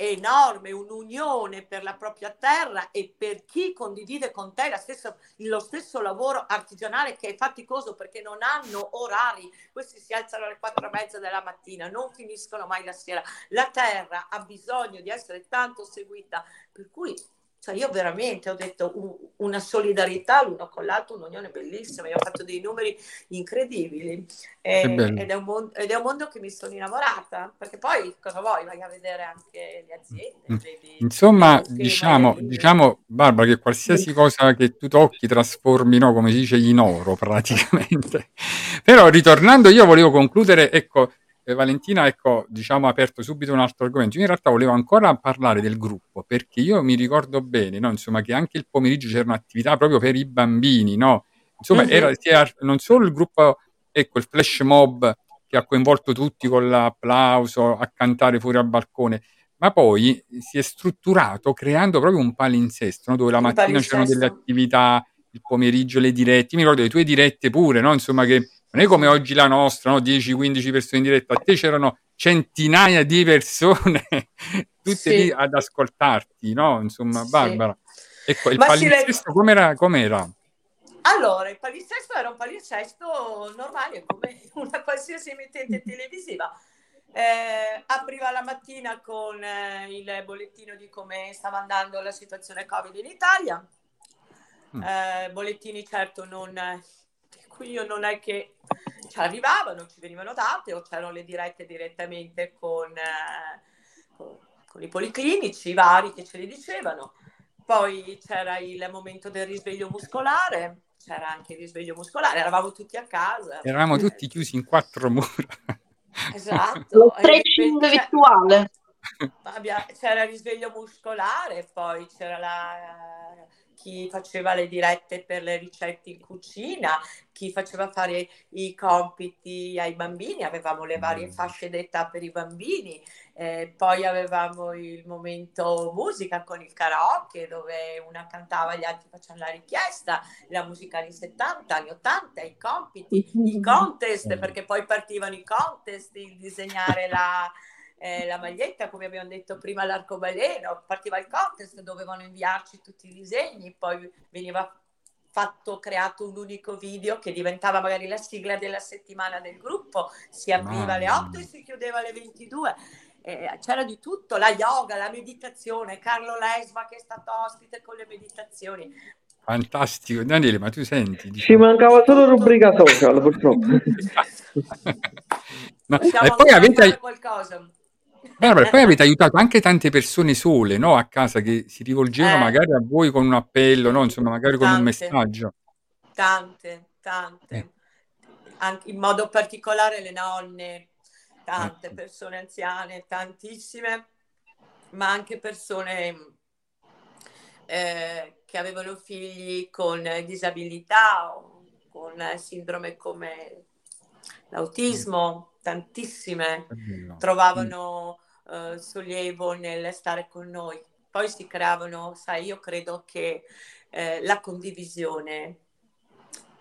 [0.00, 6.00] enorme, un'unione per la propria terra e per chi condivide con te stessa, lo stesso
[6.00, 10.90] lavoro artigianale che è faticoso perché non hanno orari, questi si alzano alle quattro e
[10.92, 15.84] mezza della mattina, non finiscono mai la sera, la terra ha bisogno di essere tanto
[15.84, 17.16] seguita, per cui
[17.60, 19.14] cioè io veramente ho detto un,
[19.46, 22.96] una solidarietà l'uno con l'altro, un'unione bellissima, io ho fatto dei numeri
[23.28, 24.24] incredibili
[24.60, 28.14] e, ed, è un mondo, ed, è un mondo, che mi sono innamorata, perché poi
[28.20, 28.64] cosa vuoi?
[28.64, 30.52] Vai a vedere anche le aziende.
[30.52, 30.56] Mm.
[30.56, 36.38] Vedi, Insomma, diciamo, diciamo, Barbara, che qualsiasi cosa che tu tocchi trasformi, no, come si
[36.38, 38.30] dice, in oro praticamente.
[38.84, 41.12] Però ritornando, io volevo concludere, ecco,
[41.54, 44.16] Valentina, ecco, diciamo, ha aperto subito un altro argomento.
[44.16, 48.20] Io in realtà volevo ancora parlare del gruppo, perché io mi ricordo bene, no, insomma,
[48.22, 51.24] che anche il pomeriggio c'era un'attività proprio per i bambini, no?
[51.58, 51.92] Insomma, mm-hmm.
[51.92, 53.58] era, era non solo il gruppo,
[53.90, 59.22] ecco, il flash mob che ha coinvolto tutti con l'applauso a cantare fuori al balcone,
[59.56, 63.16] ma poi si è strutturato creando proprio un palinsesto, no?
[63.16, 66.54] dove la mattina c'erano delle attività, il pomeriggio le dirette.
[66.54, 67.92] Io mi ricordo le tue dirette pure, no?
[67.92, 69.98] Insomma, che non è come oggi la nostra, no?
[69.98, 74.06] 10-15 persone in diretta, a te c'erano centinaia di persone
[74.82, 75.16] tutte sì.
[75.16, 76.80] lì ad ascoltarti, no?
[76.80, 77.76] Insomma, Barbara.
[77.82, 78.30] Sì.
[78.32, 80.28] Ecco, il palinsesto com'era, com'era?
[81.02, 86.52] Allora, il palinsesto era un palinsesto normale, come una qualsiasi emittente televisiva.
[87.10, 92.94] Eh, apriva la mattina con eh, il bollettino di come stava andando la situazione Covid
[92.96, 93.66] in Italia.
[94.76, 94.82] Mm.
[94.82, 96.52] Eh, bollettini certo non
[97.64, 98.56] io non è che
[99.08, 103.60] ci arrivavano, ci venivano date o c'erano le dirette direttamente con, eh,
[104.16, 107.14] con, con, i policlinici vari che ce li dicevano.
[107.64, 113.06] Poi c'era il momento del risveglio muscolare, c'era anche il risveglio muscolare, eravamo tutti a
[113.06, 113.60] casa.
[113.62, 115.26] Eravamo tutti chiusi in quattro mura.
[116.34, 116.98] Esatto.
[116.98, 118.70] Lo stretching virtuale.
[119.98, 123.46] C'era il risveglio muscolare, poi c'era la
[123.78, 126.98] chi faceva le dirette per le ricette in cucina,
[127.30, 131.30] chi faceva fare i compiti ai bambini, avevamo le varie mm.
[131.30, 133.00] fasce d'età per i bambini,
[133.34, 139.08] eh, poi avevamo il momento musica con il karaoke dove una cantava e gli altri
[139.08, 144.84] facevano la richiesta, la musica anni 70, anni 80, i compiti, i contest, perché poi
[144.84, 147.48] partivano i contest, il disegnare la
[147.98, 153.12] eh, la maglietta, come abbiamo detto prima, l'arcobaleno, partiva il contest, dovevano inviarci tutti i
[153.12, 154.72] disegni, poi veniva
[155.30, 160.52] fatto, creato un unico video che diventava magari la sigla della settimana del gruppo, si
[160.52, 162.74] apriva alle 8 e si chiudeva alle 22.
[163.20, 167.96] Eh, c'era di tutto, la yoga, la meditazione, Carlo Lesva che è stato ospite con
[167.96, 168.90] le meditazioni.
[169.40, 171.30] Fantastico, Daniele, ma tu senti?
[171.30, 171.40] Diciamo...
[171.40, 173.66] Ci mancava solo rubrica social, purtroppo.
[175.86, 176.98] ma, e poi avete...
[176.98, 177.68] qualcosa.
[178.38, 182.38] Barbara, poi avete aiutato anche tante persone sole, no, a casa che si rivolgevano eh.
[182.38, 185.54] magari a voi con un appello, no, insomma, magari con tante, un messaggio.
[186.14, 187.56] Tante, tante.
[187.56, 187.68] Eh.
[188.58, 190.88] Anche in modo particolare le nonne,
[191.44, 191.94] tante eh.
[191.94, 194.06] persone anziane, tantissime,
[194.90, 196.34] ma anche persone
[197.66, 203.64] eh, che avevano figli con disabilità o con sindrome come
[204.50, 206.66] l'autismo, tantissime
[207.18, 210.80] trovavano uh, sollievo nel stare con noi.
[211.10, 213.42] Poi si creavano, sai, io credo che
[213.90, 215.56] eh, la condivisione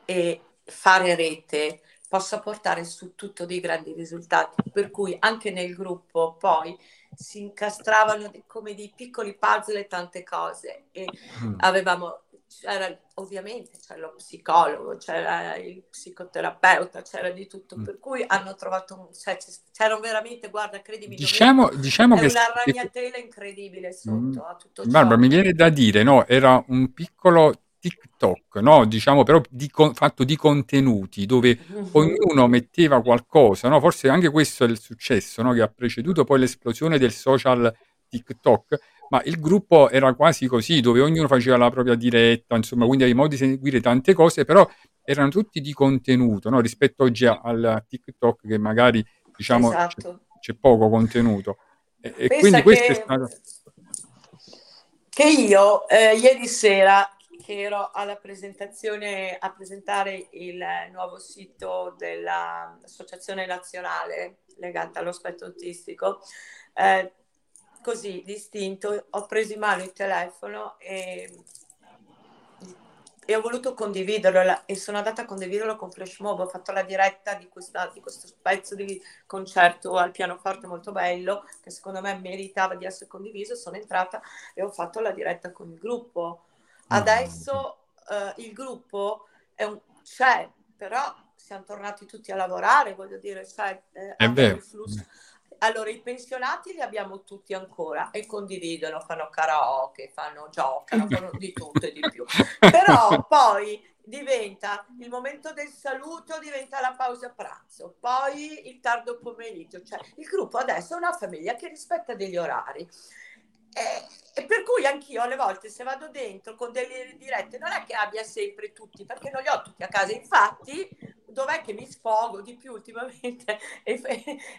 [0.06, 6.36] e fare rete possa portare su tutto dei grandi risultati, per cui anche nel gruppo
[6.40, 6.78] poi
[7.14, 11.06] si incastravano come dei piccoli puzzle tante cose e
[11.44, 11.56] mm.
[11.58, 17.84] avevamo c'era ovviamente c'era lo psicologo, c'era il psicoterapeuta, c'era di tutto, mm.
[17.84, 19.38] per cui hanno trovato, cioè,
[19.72, 24.38] c'erano veramente, guarda, credimi, diciamo, diciamo che una ragnatela incredibile sotto mm.
[24.38, 24.90] a tutto ciò.
[24.90, 28.86] Barbara, mi viene da dire, no, era un piccolo TikTok, no?
[28.86, 31.58] diciamo però di con, fatto di contenuti dove
[31.94, 33.80] ognuno metteva qualcosa, no?
[33.80, 35.54] forse anche questo è il successo no?
[35.54, 37.74] che ha preceduto poi l'esplosione del social
[38.10, 38.78] TikTok,
[39.10, 43.18] ma il gruppo era quasi così, dove ognuno faceva la propria diretta, insomma, quindi avevi
[43.18, 44.68] modo di seguire tante cose, però
[45.04, 46.60] erano tutti di contenuto, no?
[46.60, 49.06] rispetto oggi al TikTok che magari
[49.36, 50.20] diciamo esatto.
[50.40, 51.58] c'è, c'è, poco contenuto.
[52.02, 53.30] E, e quindi questo è stato...
[55.10, 57.10] Che io eh, ieri sera
[57.48, 66.20] che ero alla presentazione a presentare il nuovo sito dell'Associazione Nazionale legata allo spettro autistico,
[66.74, 67.14] eh,
[67.88, 71.44] così distinto, ho preso in mano il telefono e,
[73.26, 76.84] e, ho voluto condividerlo e sono andata a condividerlo con Flash Mob, ho fatto la
[76.84, 82.20] diretta di, questa, di questo pezzo di concerto al pianoforte molto bello che secondo me
[82.20, 84.22] meritava di essere condiviso, sono entrata
[84.54, 86.42] e ho fatto la diretta con il gruppo
[86.88, 87.78] Adesso
[88.10, 89.28] uh, il gruppo
[89.58, 94.60] un, c'è, però siamo tornati tutti a lavorare, voglio dire, c'è eh, è vero.
[94.60, 95.06] flusso.
[95.60, 101.54] Allora, i pensionati li abbiamo tutti ancora e condividono, fanno karaoke, fanno giocano, fanno di
[101.54, 102.26] tutto e di più.
[102.60, 109.84] Però poi diventa il momento del saluto, diventa la pausa pranzo, poi il tardo pomeriggio.
[109.84, 112.88] Cioè, il gruppo adesso è una famiglia che rispetta degli orari.
[113.74, 117.84] E, e, per cui anch'io alle volte se vado dentro con delle dirette non è
[117.84, 120.14] che abbia sempre tutti, perché non li ho tutti a casa.
[120.14, 120.90] Infatti,
[121.26, 123.60] dov'è che mi sfogo di più ultimamente?
[123.84, 124.02] E,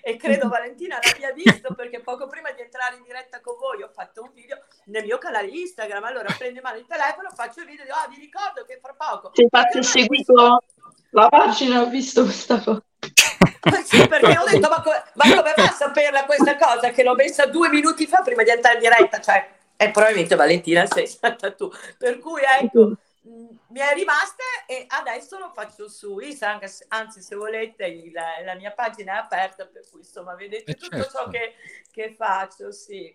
[0.03, 3.91] e credo Valentina l'abbia visto perché poco prima di entrare in diretta con voi ho
[3.93, 6.05] fatto un video nel mio canale Instagram.
[6.05, 8.79] Allora prendo in mano il telefono, faccio il video e dico, ah, vi ricordo che
[8.81, 9.31] fra poco.
[9.35, 10.63] Sì, infatti ho seguito
[11.11, 12.83] la pagina, ho visto questa cosa.
[13.85, 17.15] Sì, perché ho detto, ma, co- ma come fa a saperla questa cosa che l'ho
[17.15, 19.21] messa due minuti fa prima di entrare in diretta?
[19.21, 21.71] Cioè, è probabilmente Valentina sei stata tu.
[21.97, 27.37] Per cui ecco, mh, mi è rimasta e adesso lo faccio su Instagram, anzi se
[27.37, 31.19] volete il, la mia pagina è aperta, per cui insomma vedete eh tutto certo.
[31.19, 31.55] ciò che,
[31.91, 33.15] che, faccio, sì.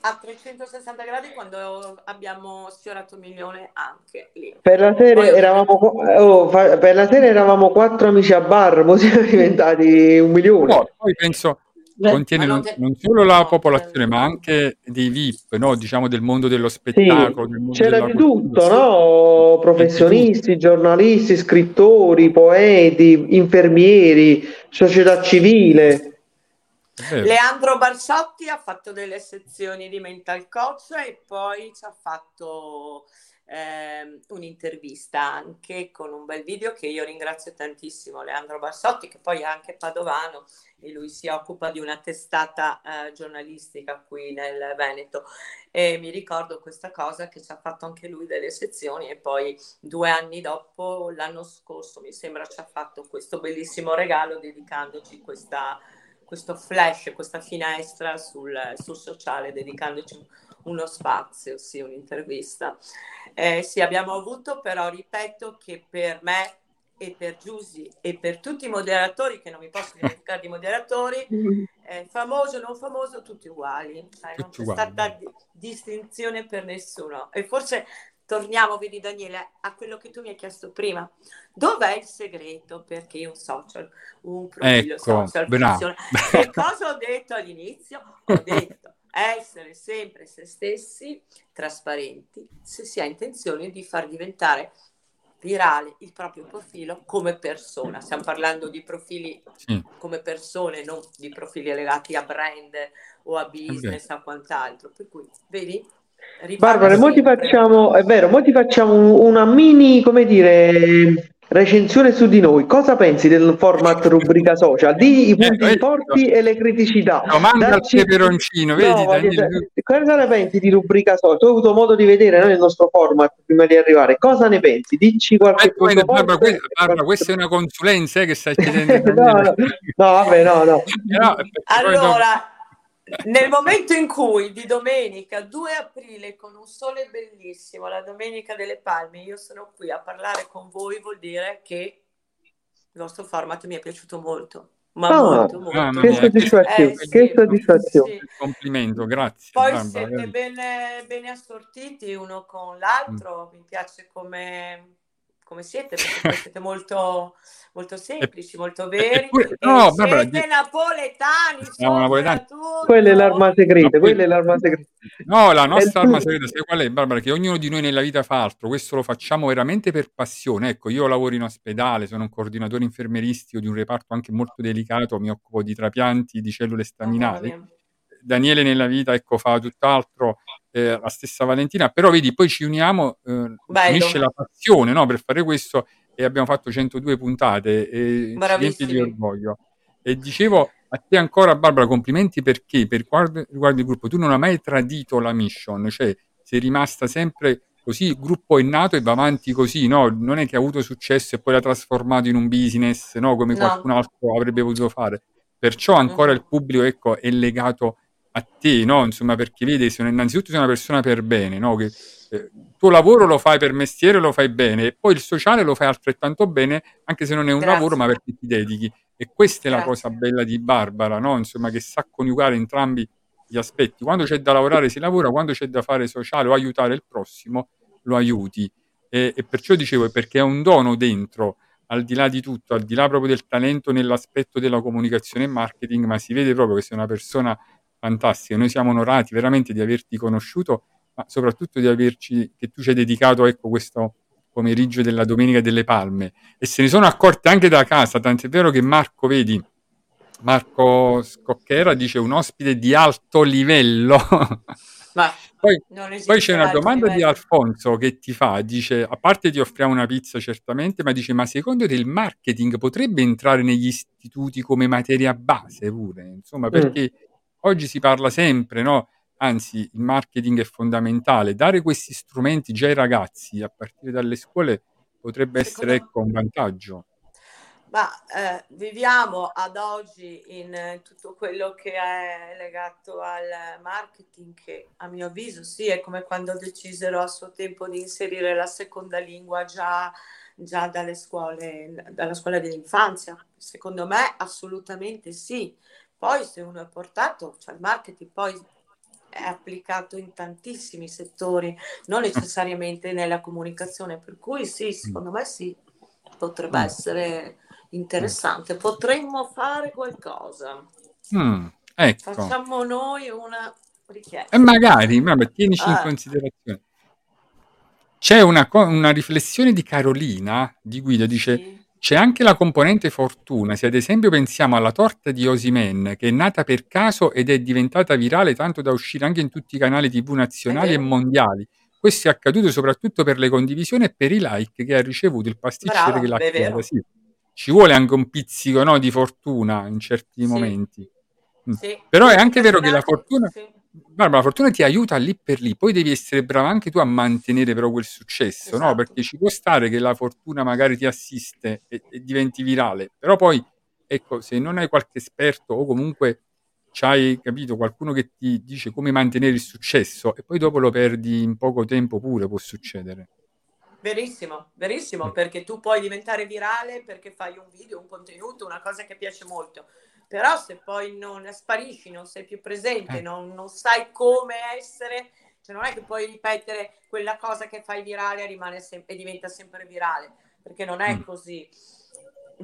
[0.00, 4.54] a 360 gradi quando abbiamo sfiorato un milione anche lì.
[4.60, 8.98] Per la serie, poi, eravamo, oh, per la serie eravamo quattro amici a bar, poi
[8.98, 10.74] siamo diventati un milione.
[10.74, 11.58] No, poi penso
[12.00, 15.74] contiene non, non, solo la popolazione, ma anche dei VIP, no?
[15.74, 17.46] diciamo del mondo dello spettacolo.
[17.46, 19.58] Sì, mondo c'era di tutto, no?
[19.60, 26.17] professionisti, giornalisti, scrittori, poeti, infermieri, società civile.
[27.10, 33.06] Leandro Barsotti ha fatto delle sezioni di mental coach e poi ci ha fatto
[33.50, 39.40] eh, un'intervista anche con un bel video che io ringrazio tantissimo Leandro Barsotti che poi
[39.40, 40.44] è anche padovano
[40.80, 45.24] e lui si occupa di una testata eh, giornalistica qui nel Veneto.
[45.70, 49.58] E mi ricordo questa cosa che ci ha fatto anche lui delle sezioni e poi
[49.80, 55.78] due anni dopo l'anno scorso mi sembra ci ha fatto questo bellissimo regalo dedicandoci questa
[56.28, 60.14] questo flash, questa finestra sul, sul sociale, dedicandoci
[60.64, 62.76] uno spazio, sì, un'intervista.
[63.32, 66.58] Eh, sì, abbiamo avuto però, ripeto, che per me
[66.98, 71.26] e per Giusy e per tutti i moderatori, che non mi posso dimenticare di moderatori,
[71.84, 74.06] eh, famoso, non famoso, tutti uguali.
[74.20, 77.32] Cioè, non c'è stata di- distinzione per nessuno.
[77.32, 77.86] E forse
[78.28, 81.10] torniamo, vedi Daniele, a quello che tu mi hai chiesto prima.
[81.50, 83.90] Dov'è il segreto perché un social,
[84.22, 85.96] un profilo ecco, social funziona?
[86.30, 88.20] Che cosa ho detto all'inizio?
[88.24, 91.22] Ho detto essere sempre se stessi,
[91.54, 94.72] trasparenti, se si ha intenzione di far diventare
[95.40, 98.02] virale il proprio profilo come persona.
[98.02, 99.82] Stiamo parlando di profili sì.
[99.96, 102.74] come persone, non di profili legati a brand
[103.22, 104.90] o a business o a quant'altro.
[104.90, 105.82] Per cui, vedi?
[106.58, 112.28] Barbara, mo ti facciamo, è vero, mo ti facciamo una mini, come dire, Recensione su
[112.28, 114.94] di noi, cosa pensi del format rubrica social?
[114.94, 117.24] Di i punti eh, forti e le criticità.
[117.26, 117.96] Domanda Darci...
[117.96, 118.90] al peperoncino, vedi?
[118.90, 119.70] No, Daniele...
[119.82, 121.38] Cosa ne pensi di rubrica social?
[121.38, 124.18] Tu hai avuto modo di vedere no, il nostro format prima di arrivare.
[124.18, 124.96] Cosa ne pensi?
[124.96, 125.68] Dici qualche.
[125.68, 129.14] Eh, Barbara, questa, Barbara, questa è una consulenza eh, che stai chiedendo.
[129.16, 129.54] no, no, no,
[129.96, 130.82] vabbè, no, no.
[131.06, 132.57] no allora,
[133.24, 138.78] nel momento in cui di domenica 2 aprile con un sole bellissimo, la domenica delle
[138.78, 142.02] palme, io sono qui a parlare con voi, vuol dire che
[142.92, 144.70] il vostro format mi è piaciuto molto.
[144.92, 145.78] Ma ah, molto, molto.
[145.78, 148.18] Ah, che soddisfazione, eh, che sì, soddisfazione.
[148.18, 148.26] Sì.
[148.36, 149.50] Complimento, grazie.
[149.52, 153.56] Poi Barbara, siete bene, bene, assortiti uno con l'altro, mm.
[153.56, 154.97] mi piace come
[155.48, 157.36] come siete, perché siete molto,
[157.72, 159.24] molto semplici, molto veri.
[159.24, 162.44] Eppure, no, Barbara, siete napoletani, siamo napoletani.
[162.84, 164.90] Quella è l'arma segreta, no, quella è l'arma segreta.
[165.24, 167.20] No, la nostra arma segreta, sai qual è, Barbara?
[167.20, 170.68] Che ognuno di noi nella vita fa altro, questo lo facciamo veramente per passione.
[170.68, 175.18] Ecco, io lavoro in ospedale, sono un coordinatore infermeristico di un reparto anche molto delicato,
[175.18, 177.50] mi occupo di trapianti di cellule staminali.
[177.50, 177.77] Oh,
[178.22, 180.38] Daniele nella vita ecco, fa tutt'altro,
[180.70, 185.22] eh, la stessa Valentina, però vedi, poi ci uniamo, eh, unisce la passione no, per
[185.24, 189.58] fare questo e abbiamo fatto 102 puntate e ci riempie di orgoglio.
[190.02, 194.30] E dicevo a te ancora Barbara, complimenti perché per quanto riguarda il gruppo, tu non
[194.30, 199.00] hai mai tradito la mission, cioè sei rimasta sempre così, il gruppo è nato e
[199.00, 200.08] va avanti così, no?
[200.08, 203.36] Non è che ha avuto successo e poi l'ha trasformato in un business, no?
[203.36, 203.60] Come no.
[203.60, 205.22] qualcun altro avrebbe potuto fare.
[205.58, 206.36] Perciò ancora mm-hmm.
[206.36, 207.94] il pubblico ecco, è legato a
[208.58, 209.04] te, no?
[209.04, 211.76] Insomma, perché vedi, se, innanzitutto sei una persona per bene, no?
[211.76, 211.90] Che,
[212.30, 215.62] eh, il tuo lavoro lo fai per mestiere, lo fai bene, e poi il sociale
[215.62, 217.74] lo fai altrettanto bene, anche se non è un Grazie.
[217.74, 218.92] lavoro, ma perché ti dedichi.
[219.16, 219.86] E questa è Grazie.
[219.86, 221.36] la cosa bella di Barbara, no?
[221.36, 223.08] Insomma, che sa coniugare entrambi
[223.48, 224.04] gli aspetti.
[224.04, 227.70] Quando c'è da lavorare si lavora, quando c'è da fare sociale o aiutare il prossimo,
[228.02, 228.70] lo aiuti.
[229.08, 231.56] E, e perciò dicevo, perché è un dono dentro,
[231.86, 235.48] al di là di tutto, al di là proprio del talento nell'aspetto della comunicazione e
[235.48, 237.58] marketing, ma si vede proprio che sei una persona
[237.98, 238.56] fantastica.
[238.56, 240.84] Noi siamo onorati veramente di averti conosciuto,
[241.14, 244.14] ma soprattutto di averci, che tu ci hai dedicato ecco, questo
[244.52, 246.32] pomeriggio della Domenica delle Palme.
[246.58, 249.62] E se ne sono accorte anche da casa, tant'è vero che Marco, vedi,
[250.40, 254.18] Marco Scocchera dice un ospite di alto livello.
[255.14, 255.82] Ma poi,
[256.24, 257.16] poi c'è una domanda livello.
[257.16, 261.32] di Alfonso che ti fa, dice, a parte ti offriamo una pizza certamente, ma dice,
[261.32, 266.28] ma secondo te il marketing potrebbe entrare negli istituti come materia base pure?
[266.28, 266.70] Insomma, mm.
[266.70, 267.26] perché mm
[267.60, 269.08] oggi si parla sempre, no?
[269.38, 271.54] Anzi, il marketing è fondamentale.
[271.54, 274.82] Dare questi strumenti già ai ragazzi a partire dalle scuole
[275.20, 277.04] potrebbe essere ecco, un vantaggio.
[277.90, 284.88] Ma eh, viviamo ad oggi in eh, tutto quello che è legato al marketing, che
[284.96, 289.18] a mio avviso sì, è come quando decisero a suo tempo di inserire la seconda
[289.18, 290.12] lingua già,
[290.54, 293.36] già dalle scuole, dalla scuola dell'infanzia.
[293.56, 295.74] Secondo me assolutamente sì,
[296.18, 298.60] poi se uno è portato, cioè il marketing poi
[299.28, 305.74] è applicato in tantissimi settori, non necessariamente nella comunicazione, per cui sì, secondo me sì,
[306.36, 306.82] potrebbe mm.
[306.82, 307.58] essere
[307.90, 310.84] interessante, potremmo fare qualcosa.
[311.36, 312.32] Mm, ecco.
[312.32, 313.72] Facciamo noi una
[314.06, 314.56] richiesta.
[314.56, 315.90] E magari, vabbè, tienici ah.
[315.90, 316.80] in considerazione.
[318.18, 321.56] C'è una, una, riflessione di Carolina, di Guido, dice...
[321.56, 326.28] Sì c'è anche la componente fortuna, se ad esempio pensiamo alla torta di Osimen, che
[326.28, 329.78] è nata per caso ed è diventata virale tanto da uscire anche in tutti i
[329.78, 331.66] canali TV nazionali e mondiali.
[331.98, 335.58] Questo è accaduto soprattutto per le condivisioni e per i like che ha ricevuto il
[335.58, 336.82] pasticcere Brava, che l'ha creata.
[336.82, 337.02] Sì.
[337.52, 340.46] Ci vuole anche un pizzico no, di fortuna in certi sì.
[340.46, 341.10] momenti.
[341.68, 341.72] Mm.
[341.72, 341.98] Sì.
[342.08, 343.48] Però è anche vero che la fortuna...
[343.48, 343.76] Sì
[344.06, 347.04] Barbara, la fortuna ti aiuta lì per lì, poi devi essere brava anche tu a
[347.04, 348.84] mantenere però quel successo, esatto.
[348.84, 348.94] no?
[348.94, 353.36] Perché ci può stare che la fortuna magari ti assiste e, e, diventi virale, però
[353.36, 353.62] poi,
[354.06, 356.42] ecco, se non hai qualche esperto o comunque
[356.90, 361.42] c'hai, capito, qualcuno che ti dice come mantenere il successo e poi dopo lo perdi
[361.42, 363.28] in poco tempo pure, può succedere.
[364.00, 369.04] Verissimo, verissimo, perché tu puoi diventare virale perché fai un video, un contenuto, una cosa
[369.04, 369.86] che piace molto
[370.28, 373.22] però se poi non sparisci, non sei più presente, eh.
[373.22, 375.30] non, non, sai come essere,
[375.62, 379.48] cioè non è che puoi ripetere quella cosa che fai virale e, sem- e diventa
[379.48, 380.30] sempre virale,
[380.62, 381.22] perché non è mm.
[381.22, 381.66] così.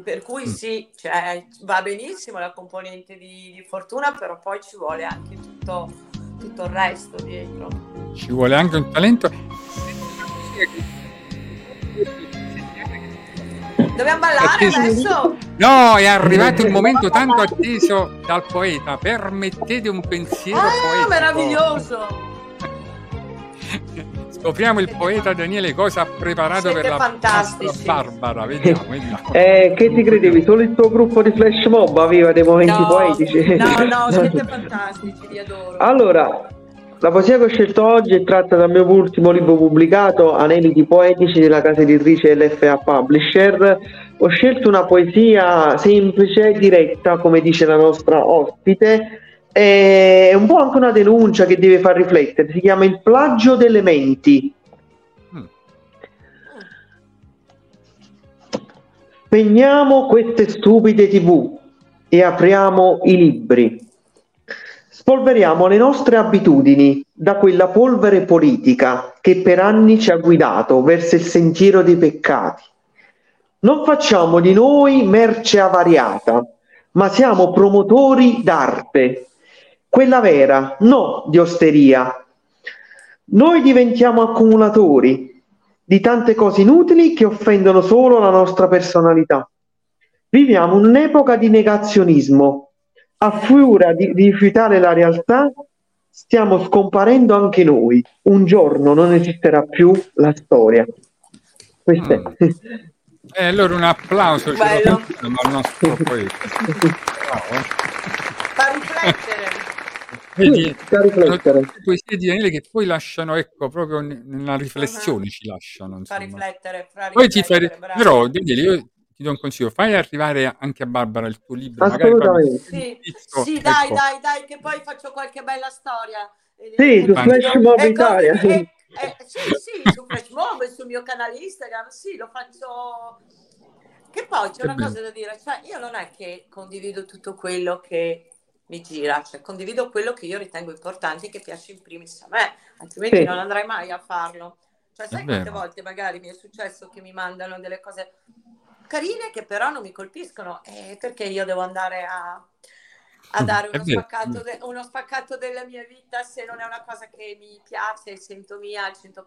[0.03, 0.53] Per cui mm.
[0.53, 5.91] sì, cioè, va benissimo la componente di, di, fortuna, però poi ci vuole anche tutto,
[6.39, 7.69] tutto il resto dietro.
[8.15, 9.31] Ci vuole anche un talento
[13.97, 15.37] Dobbiamo ballare adesso?
[15.57, 18.97] No, è arrivato il momento tanto atteso dal poeta.
[18.97, 21.09] Permettete un pensiero ah, poetico.
[21.09, 22.33] meraviglioso!
[24.31, 27.85] Scopriamo il poeta Daniele cosa ha preparato Siete per la fantastici.
[27.85, 28.45] Barbara.
[28.45, 29.21] Vediamo, vediamo.
[29.33, 30.43] Eh, che ti credevi?
[30.43, 33.57] Solo il tuo gruppo di flash mob aveva dei momenti no, poetici.
[33.57, 35.79] No, no, siete fantastici, vi adoro.
[35.79, 36.47] Allora,
[37.05, 41.39] la poesia che ho scelto oggi è tratta dal mio ultimo libro pubblicato, Aneliti Poetici,
[41.39, 43.79] della casa editrice LFA Publisher.
[44.17, 49.21] Ho scelto una poesia semplice, diretta, come dice la nostra ospite,
[49.53, 52.51] è un po' anche una denuncia che deve far riflettere.
[52.51, 54.55] Si chiama Il plagio delle menti.
[59.27, 61.59] Spegniamo queste stupide tv
[62.09, 63.93] e apriamo i libri
[65.07, 71.17] Spolveriamo le nostre abitudini da quella polvere politica che per anni ci ha guidato verso
[71.17, 72.63] il sentiero dei peccati.
[73.59, 76.43] Non facciamo di noi merce avariata,
[76.93, 79.27] ma siamo promotori d'arte,
[79.91, 82.25] quella vera, no di osteria.
[83.25, 85.43] Noi diventiamo accumulatori
[85.85, 89.47] di tante cose inutili che offendono solo la nostra personalità.
[90.31, 92.64] Viviamo un'epoca di negazionismo
[93.25, 95.51] a furia di rifiutare la realtà,
[96.09, 98.05] stiamo scomparendo anche noi.
[98.23, 100.87] Un giorno non esisterà più la storia.
[101.83, 102.27] Questo mm.
[102.39, 102.49] è.
[103.37, 105.01] Eh, allora un applauso Bello.
[105.21, 106.35] al nostro poeta.
[108.55, 109.63] Fa riflettere.
[111.85, 115.31] Poesie di Daniele che poi lasciano, ecco, proprio nella riflessione uh-huh.
[115.31, 115.99] ci lasciano.
[115.99, 116.21] Insomma.
[116.21, 117.13] Fa riflettere, fa riflettere.
[117.13, 121.27] Poi ti fai, però, Daniele, io ti do un consiglio, fai arrivare anche a Barbara
[121.27, 121.85] il tuo libro.
[121.85, 122.59] Assolutamente.
[122.59, 123.01] Sì,
[123.45, 123.63] sì ecco.
[123.63, 126.31] dai, dai, dai, che poi faccio qualche bella storia.
[126.77, 128.33] Sì, su Flash Mob Italia.
[128.41, 133.21] Eh, eh, sì, sì, su Flash Mob, sul mio canale Instagram, sì, lo faccio...
[134.11, 134.87] Che poi c'è che una bello.
[134.87, 138.31] cosa da dire, cioè io non è che condivido tutto quello che
[138.67, 142.29] mi gira, cioè condivido quello che io ritengo importante e che piace in primis a
[142.31, 143.25] me, altrimenti sì.
[143.25, 144.59] non andrei mai a farlo.
[144.93, 148.13] Cioè, sai quante volte magari mi è successo che mi mandano delle cose
[148.87, 152.43] carine che però non mi colpiscono eh, perché io devo andare a,
[153.31, 156.85] a mm, dare uno spaccato, de, uno spaccato, della mia vita se non è una
[156.87, 159.23] cosa che mi piace e sento mia al 100%.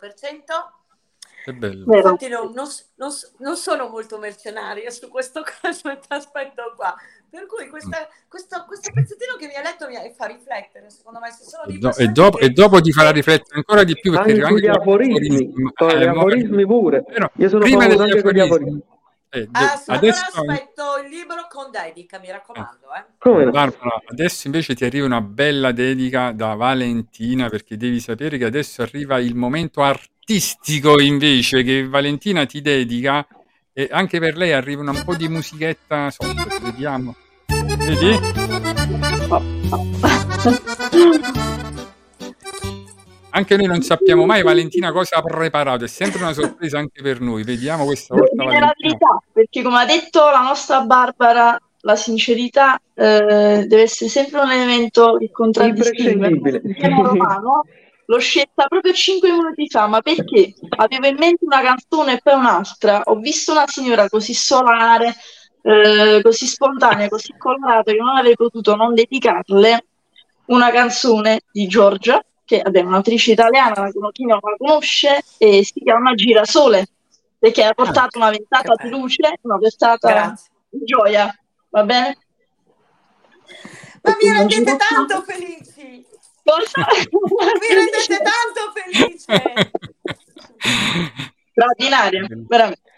[1.45, 1.95] È bello.
[1.95, 5.43] Infatti non, non, non, non, sono molto mercenaria su questo
[6.09, 6.93] aspetto qua.
[7.29, 11.31] Per cui questa, questo, questo, pezzettino che mi ha letto mi fa riflettere, secondo me.
[11.31, 12.45] Se sono e, e, dopo, che...
[12.45, 16.65] e dopo ti farà riflettere ancora di più perché anche gli aforismi, eh, gli aforismi
[16.65, 17.03] pure.
[17.03, 18.83] Però, Io sono prima degli aforismi, aforismi
[19.29, 22.87] eh, ah, adesso aspetto il libro con dedica, mi raccomando.
[22.95, 23.49] Eh.
[23.49, 28.81] Barbara, adesso invece ti arriva una bella dedica da Valentina perché devi sapere che adesso
[28.81, 33.27] arriva il momento artistico invece che Valentina ti dedica
[33.73, 37.15] e anche per lei arriva un po' di musichetta sotto, vediamo.
[37.77, 38.17] Vedi?
[43.29, 47.19] Anche noi non sappiamo mai Valentina cosa ha preparato, è sempre una sorpresa anche per
[47.19, 47.43] noi.
[47.43, 48.43] Vediamo questa volta.
[48.43, 54.39] La verità, perché come ha detto la nostra Barbara, la sincerità eh, deve essere sempre
[54.39, 56.61] un elemento che contraddistingue.
[58.09, 62.35] L'ho scelta proprio 5 minuti fa, ma perché avevo in mente una canzone e poi
[62.35, 63.01] un'altra.
[63.03, 65.13] Ho visto una signora così solare,
[65.61, 69.85] eh, così spontanea, così colorata che non avrei potuto non dedicarle
[70.45, 75.81] una canzone di Giorgia che è un'autrice italiana, la chi non la conosce, e si
[75.81, 76.87] chiama Girasole,
[77.37, 80.33] perché ha portato ah, una ventata di luce, una ventata
[80.69, 81.37] di gioia,
[81.69, 82.17] va bene?
[84.01, 86.05] Ma mi rendete tanto felici!
[86.41, 86.87] Cosa?
[87.59, 89.71] mi rendete tanto felice!
[91.51, 92.91] Straordinaria, veramente.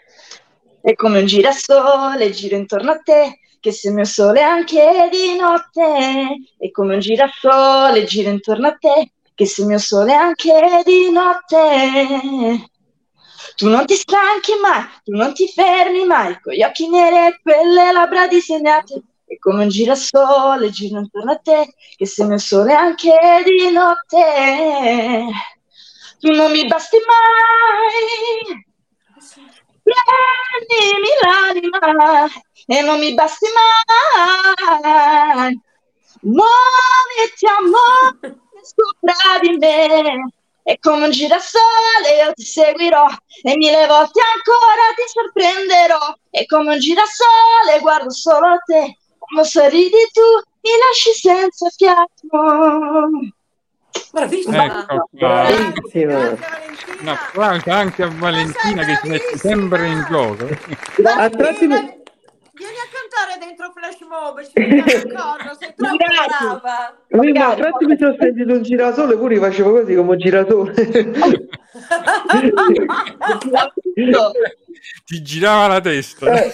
[0.80, 5.36] È come un girasole, gira intorno a te, che se il mio sole anche di
[5.36, 6.38] notte.
[6.56, 11.10] È come un girasole, gira intorno a te, che se il mio sole anche di
[11.10, 12.68] notte.
[13.56, 17.40] Tu non ti stanchi mai, tu non ti fermi mai, con gli occhi neri e
[17.42, 19.02] quelle labbra disegnate.
[19.24, 23.70] E come un girasole gira intorno a te, che se il mio sole anche di
[23.70, 25.24] notte.
[26.18, 28.66] Tu non mi basti mai,
[29.82, 32.28] prendimi l'anima
[32.66, 33.46] e non mi basti
[34.84, 35.58] mai.
[36.22, 40.32] Muoviti amore sopra di me.
[40.62, 43.06] E come un girasole io ti seguirò
[43.42, 46.14] e mille volte ancora ti sorprenderò.
[46.30, 50.20] E come un girasole guardo solo a te, quando sorridi tu
[50.62, 53.08] mi lasci senza fiato.
[54.12, 54.64] Bravissima!
[54.64, 55.06] Ecco qua.
[55.10, 56.18] Bravissima.
[57.00, 60.46] Un applauso anche a Valentina che si mette sempre in gioco.
[61.04, 61.66] A tratti
[62.60, 66.46] Vieni a cantare dentro Flash Mob, ci mettiamo d'accordo, sei troppo Grazie.
[66.60, 67.24] brava.
[67.24, 70.74] Io, ma a tratti mi sono sentito un girasole, pure facevo così come un girasole.
[75.06, 76.42] Ti girava la testa.
[76.42, 76.52] Eh.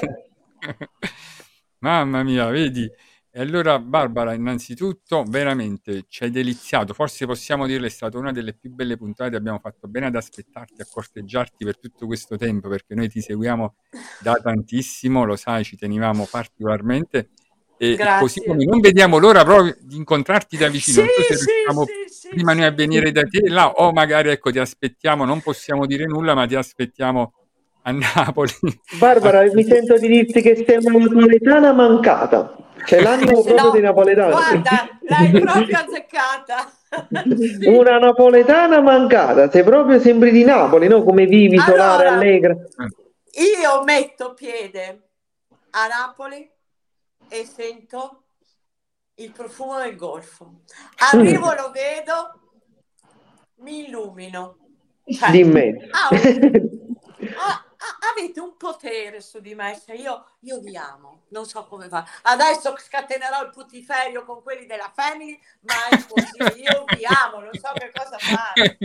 [1.81, 2.89] Mamma mia, vedi?
[3.37, 6.95] E allora, Barbara, innanzitutto, veramente ci hai deliziato.
[6.95, 9.37] Forse possiamo dirle, è stata una delle più belle puntate.
[9.37, 13.75] Abbiamo fatto bene ad aspettarti, a corteggiarti per tutto questo tempo, perché noi ti seguiamo
[14.23, 17.29] da tantissimo, lo sai, ci tenevamo particolarmente.
[17.77, 18.21] E Grazie.
[18.21, 21.03] così come non vediamo l'ora proprio di incontrarti da vicino.
[21.03, 23.13] Sì, so se sì, riusciamo sì, sì, prima noi a venire sì.
[23.13, 27.35] da te là, o magari ecco, ti aspettiamo, non possiamo dire nulla, ma ti aspettiamo
[27.83, 28.53] a Napoli.
[28.99, 32.65] Barbara, mi sento di dirti che sei una napoletana mancata.
[32.87, 34.31] C'è l'animo proprio no, dei napoletani.
[34.31, 36.73] Guarda, l'hai proprio azzeccata.
[37.37, 37.67] Sì.
[37.69, 41.03] Una napoletana mancata, sei proprio sembri di Napoli, no?
[41.03, 42.55] Come vivi, solare, Allora, allegra.
[42.55, 45.09] Io metto piede
[45.71, 46.49] a Napoli
[47.29, 48.23] e sento
[49.17, 50.61] il profumo del golfo.
[51.13, 52.41] Arrivo, lo vedo,
[53.57, 54.59] mi illumino.
[55.05, 55.89] Cioè, Di me.
[55.91, 56.09] ah,
[57.49, 57.65] ah,
[58.13, 62.05] avete un potere su di me, cioè io, io vi amo, non so come fa.
[62.23, 67.57] Adesso scatenerò il putiferio con quelli della Family, ma è così, io vi amo, non
[67.57, 68.81] so che cosa fare.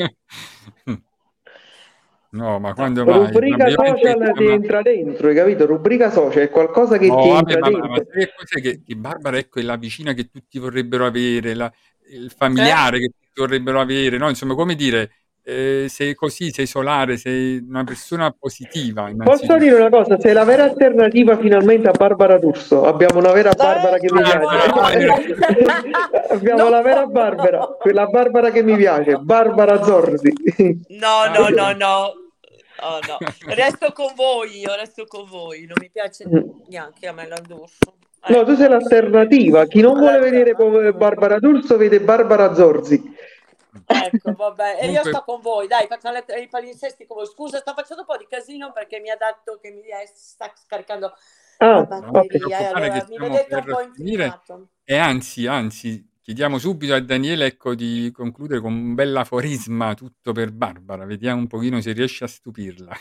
[2.33, 3.37] No, ma quando mai?
[3.37, 5.65] Rubrica social che- ti entra dentro, hai capito?
[5.65, 8.05] Rubrica social è qualcosa che No, ti vabbè, entra ma, ma, ma dentro.
[8.07, 11.71] sai che cos'è che, che Barbara ecco, è la vicina che tutti vorrebbero avere, la-
[12.11, 14.29] il familiare che tutti vorrebbero avere, no?
[14.29, 19.09] Insomma, come dire, eh, sei così, sei solare, sei una persona positiva.
[19.23, 20.19] Posso dire una cosa?
[20.19, 22.83] Sei la vera alternativa finalmente a Barbara D'Urso.
[22.83, 25.07] Abbiamo una vera Barbara che mi piace.
[26.29, 27.05] Abbiamo Non la vera.
[27.07, 30.31] Barbara, quella Barbara che mi piace, Barbara Zorzi.
[30.89, 32.13] No, no, no, no.
[32.83, 33.17] Oh, no.
[33.53, 36.25] Resto con voi, io resto con voi, non mi piace
[36.67, 37.93] neanche a me l'andorso.
[38.27, 39.65] No, tu sei l'alternativa.
[39.65, 43.01] Chi non vuole vedere Barbara D'Urso vede Barbara Zorzi.
[43.85, 47.25] Ecco, vabbè, e io sto con voi, dai, faccio le- i palinsesti con voi.
[47.25, 50.51] Scusa, sto facendo un po' di casino perché mi ha dato che mi è- sta
[50.55, 51.13] scaricando
[51.57, 52.27] Ah, la batteria.
[52.27, 54.23] preoccupare allora mi vedete un po' finire.
[54.25, 54.67] infiammato.
[54.83, 60.31] E anzi, anzi, chiediamo subito a Daniele ecco, di concludere con un bel aforisma tutto
[60.31, 61.05] per Barbara.
[61.05, 62.91] Vediamo un pochino se riesce a stupirla.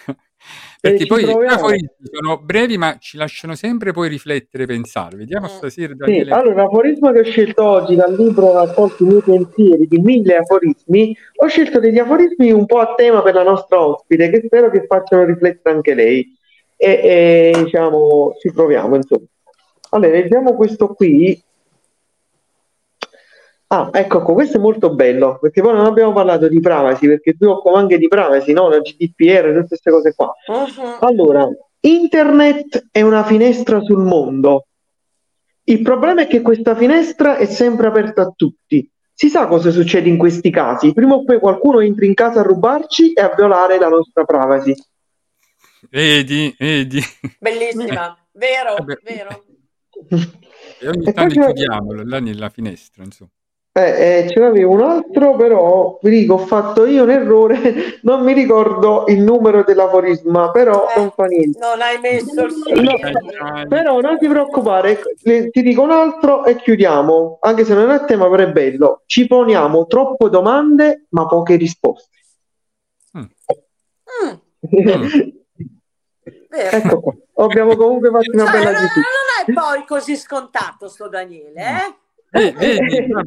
[0.80, 1.54] Perché poi i proviamo.
[1.54, 5.16] aforismi sono brevi, ma ci lasciano sempre poi riflettere, pensare.
[5.18, 5.50] Vediamo Mm.
[5.50, 6.30] stasera, Sì, Daniele.
[6.32, 11.14] allora l'aforisma che ho scelto oggi dal libro Raccolti i miei pensieri di mille aforismi,
[11.36, 14.86] ho scelto degli aforismi un po' a tema per la nostra ospite, che spero che
[14.86, 16.38] facciano riflettere anche lei.
[16.76, 19.26] E, e, diciamo, ci proviamo, insomma.
[19.90, 21.38] Allora, leggiamo questo qui.
[23.72, 27.34] Ah, ecco, qua, questo è molto bello, perché poi non abbiamo parlato di privacy, perché
[27.34, 28.68] tu occupi anche di privacy, no?
[28.68, 30.34] La GDPR, tutte queste cose qua.
[30.48, 30.96] Mhm.
[30.98, 31.48] Allora,
[31.78, 34.66] internet è una finestra sul mondo.
[35.62, 38.90] Il problema è che questa finestra è sempre aperta a tutti.
[39.12, 40.92] Si sa cosa succede in questi casi.
[40.92, 44.74] Prima o poi qualcuno entra in casa a rubarci e a violare la nostra privacy.
[45.88, 47.00] Vedi, vedi.
[47.38, 48.98] Bellissima, vero, Vabbè.
[49.04, 49.44] vero.
[50.80, 53.30] E ogni E tanto chiudiamolo là nella finestra, insomma.
[53.72, 57.56] Eh, eh, ce n'avevo un altro, però vi dico, ho fatto io un errore,
[58.02, 61.56] non mi ricordo il numero dell'aforisma, però Eh, non fa niente.
[61.60, 62.52] Non hai messo il
[62.82, 63.68] No, segno.
[63.68, 68.04] Però non ti preoccupare, le- ti dico un altro e chiudiamo, anche se non è
[68.06, 69.02] tema, però è bello.
[69.06, 72.08] Ci poniamo troppe domande, ma poche risposte.
[73.16, 73.22] Mm,
[74.22, 74.34] Mm.
[76.50, 77.14] ecco qua,
[77.44, 79.06] abbiamo comunque fatto una Cioè, bella non, discussione.
[79.46, 81.94] non è poi così scontato sto Daniele, eh?
[82.32, 83.20] Eh, vedi, Mm,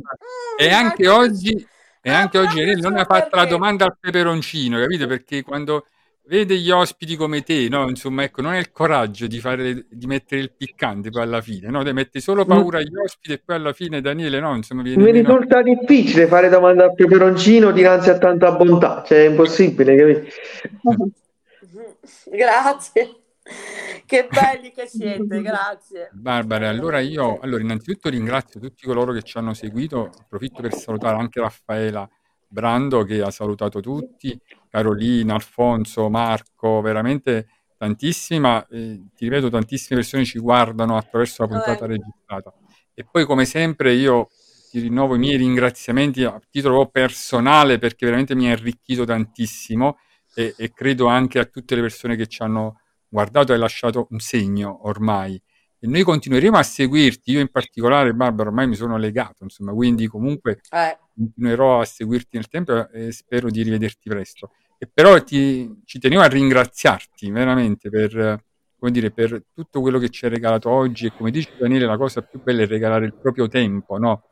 [0.59, 1.67] E anche oggi,
[2.01, 5.07] e Ah, anche oggi Irene non ha solo fatto la domanda al peperoncino, capito?
[5.07, 5.85] Perché quando
[6.25, 7.87] vede gli ospiti come te, no?
[7.89, 11.69] Insomma, ecco, non è il coraggio di, fare, di mettere il piccante poi alla fine,
[11.69, 11.83] no?
[11.83, 14.55] Te metti solo paura agli ospiti e poi alla fine Daniele, no?
[14.55, 15.29] Insomma, viene Mi meno...
[15.35, 20.35] risulta difficile fare domande al peperoncino dinanzi a tanta bontà, cioè è impossibile, capito?
[20.83, 21.11] Mhm.
[22.31, 23.15] Grazie.
[24.05, 26.09] Che belli che siete, grazie.
[26.13, 31.17] Barbara, allora io allora innanzitutto ringrazio tutti coloro che ci hanno seguito, approfitto per salutare
[31.17, 32.07] anche Raffaela
[32.47, 34.39] Brando che ha salutato tutti,
[34.69, 37.47] Carolina, Alfonso, Marco, veramente
[37.77, 41.87] tantissimi, ma eh, ti ripeto, tantissime persone ci guardano attraverso la puntata Eh.
[41.87, 42.53] registrata.
[42.93, 44.27] E poi come sempre io
[44.69, 49.97] ti rinnovo i miei ringraziamenti a titolo personale perché veramente mi ha arricchito tantissimo
[50.35, 52.79] e, e credo anche a tutte le persone che ci hanno
[53.13, 55.39] guardato e lasciato un segno ormai.
[55.79, 60.07] E noi continueremo a seguirti, io in particolare, Barbara, ormai mi sono legato, insomma, quindi
[60.07, 64.51] comunque Eh, continuerò a seguirti nel tempo e spero di rivederti presto.
[64.79, 68.43] E però ti, ci tenevo a ringraziarti veramente per,
[68.79, 71.97] come dire, per tutto quello che ci hai regalato oggi e come dice Daniele la
[71.97, 74.23] cosa più bella è regalare il proprio tempo, no?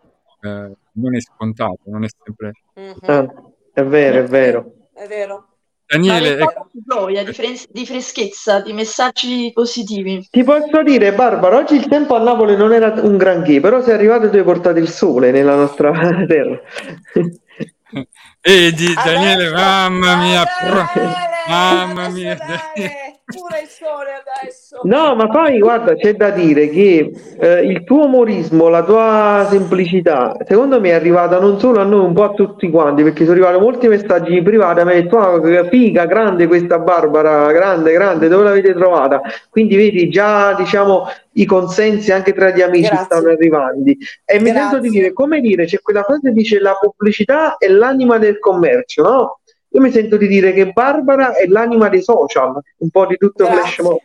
[0.42, 2.54] Eh, non è scontato, non è sempre...
[2.80, 2.98] Mm-hmm.
[3.02, 3.28] Ah,
[3.74, 4.90] è vero, è vero.
[4.94, 5.51] È vero.
[5.92, 6.70] Daniele, ecco.
[6.72, 10.26] di gioia, di, fres- di, freschezza, di messaggi positivi.
[10.32, 13.96] Ti posso dire, Barbara, oggi il tempo a Napoli non era un granché, però sei
[13.96, 15.92] arrivato e tu hai portato il sole nella nostra
[16.26, 16.62] terra.
[18.44, 21.16] E di Daniele, mamma mia, Daniele,
[21.48, 22.36] mamma mia.
[22.36, 24.10] Daniele pure il sole
[24.42, 24.80] adesso.
[24.84, 30.36] No, ma poi guarda, c'è da dire che eh, il tuo umorismo, la tua semplicità,
[30.46, 33.34] secondo me è arrivata non solo a noi, un po' a tutti quanti, perché sono
[33.34, 38.44] arrivati molti messaggi privati, mi ha detto, ah, figa, grande questa Barbara, grande, grande, dove
[38.44, 39.22] l'avete trovata?
[39.50, 43.06] Quindi vedi, già diciamo i consensi anche tra gli amici Grazie.
[43.06, 43.90] stanno arrivando.
[43.90, 43.96] E
[44.26, 44.42] Grazie.
[44.42, 48.18] mi sento di dire, come dire, c'è quella frase che dice la pubblicità è l'anima
[48.18, 49.40] del commercio, no?
[49.74, 53.46] Io mi sento di dire che Barbara è l'anima dei social, un po' di tutto
[53.46, 53.62] Grazie.
[53.62, 54.00] flash mob.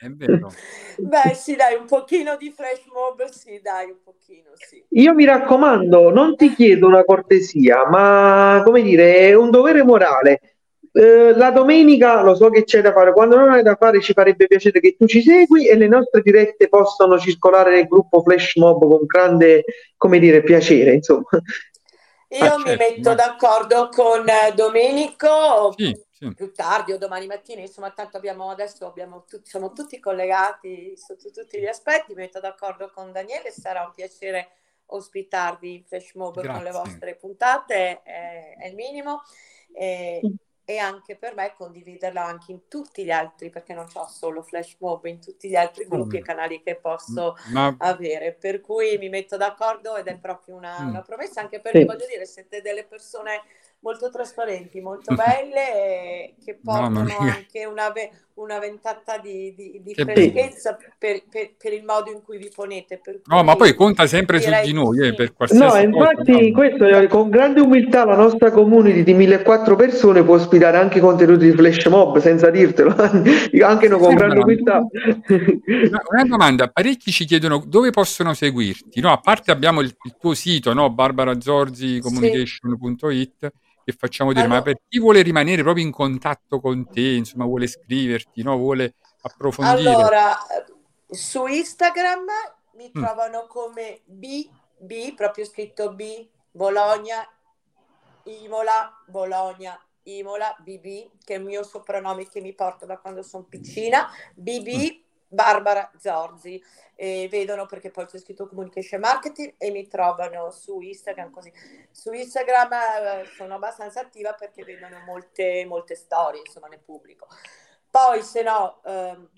[0.00, 0.52] È vero.
[0.98, 4.84] Beh, sì, dai, un pochino di flash mob, sì, dai, un pochino, sì.
[4.88, 10.40] Io mi raccomando, non ti chiedo una cortesia, ma come dire, è un dovere morale.
[10.94, 14.12] Eh, la domenica lo so che c'è da fare, quando non hai da fare ci
[14.12, 18.56] farebbe piacere che tu ci segui e le nostre dirette possono circolare nel gruppo Flash
[18.56, 19.64] Mob con grande,
[19.96, 21.28] come dire, piacere, insomma.
[22.32, 23.14] Io ah, mi certo, metto ma...
[23.14, 26.32] d'accordo con eh, Domenico sì, sì.
[26.34, 31.30] più tardi o domani mattina, insomma, tanto abbiamo adesso abbiamo tutti, siamo tutti collegati sotto
[31.30, 32.14] tutti gli aspetti.
[32.14, 34.48] Mi metto d'accordo con Daniele, sarà un piacere
[34.86, 36.52] ospitarvi in Flash Mob Grazie.
[36.52, 39.22] con le vostre puntate, è, è il minimo.
[39.74, 40.20] E,
[40.72, 44.76] e anche per me condividerla anche in tutti gli altri, perché non ho solo Flash
[44.78, 46.18] Mob, in tutti gli altri gruppi mm.
[46.18, 47.74] e canali che posso Ma...
[47.78, 48.32] avere.
[48.32, 50.88] Per cui mi metto d'accordo ed è proprio una, mm.
[50.88, 51.84] una promessa, anche perché sì.
[51.84, 53.42] voglio dire, siete delle persone
[53.82, 57.92] molto trasparenti, molto belle, che portano anche una,
[58.34, 63.00] una ventata di, di, di freschezza per, per, per, il modo in cui vi ponete.
[63.26, 66.86] no, ma poi conta sempre su di noi, eh, per qualsiasi No, infatti cosa, questo
[67.08, 71.86] con grande umiltà la nostra community di 1400 persone può ospitare anche contenuti di flash
[71.86, 74.86] mob senza dirtelo, anche no, con sì, grande umiltà.
[76.10, 79.10] Una domanda, parecchi ci chiedono dove possono seguirti, no?
[79.10, 80.88] A parte abbiamo il, il tuo sito, no?
[80.90, 83.50] barbarazorzicommunication.it sì
[83.84, 87.44] che facciamo dire, allora, ma per chi vuole rimanere proprio in contatto con te, insomma,
[87.44, 88.56] vuole scriverti, no?
[88.56, 89.90] vuole approfondire?
[89.90, 90.36] Allora,
[91.08, 92.24] su Instagram
[92.74, 93.02] mi mm.
[93.02, 97.26] trovano come BB, proprio scritto B, Bologna,
[98.24, 103.44] Imola, Bologna, Imola, BB, che è il mio soprannome che mi porto da quando sono
[103.44, 105.00] piccina, BB, mm.
[105.28, 106.62] Barbara Zorzi
[107.02, 111.52] e vedono perché poi c'è scritto communication marketing e mi trovano su Instagram così.
[111.90, 117.26] Su Instagram eh, sono abbastanza attiva perché vedono molte, molte storie, insomma, ne pubblico.
[117.90, 119.28] Poi se no, ehm,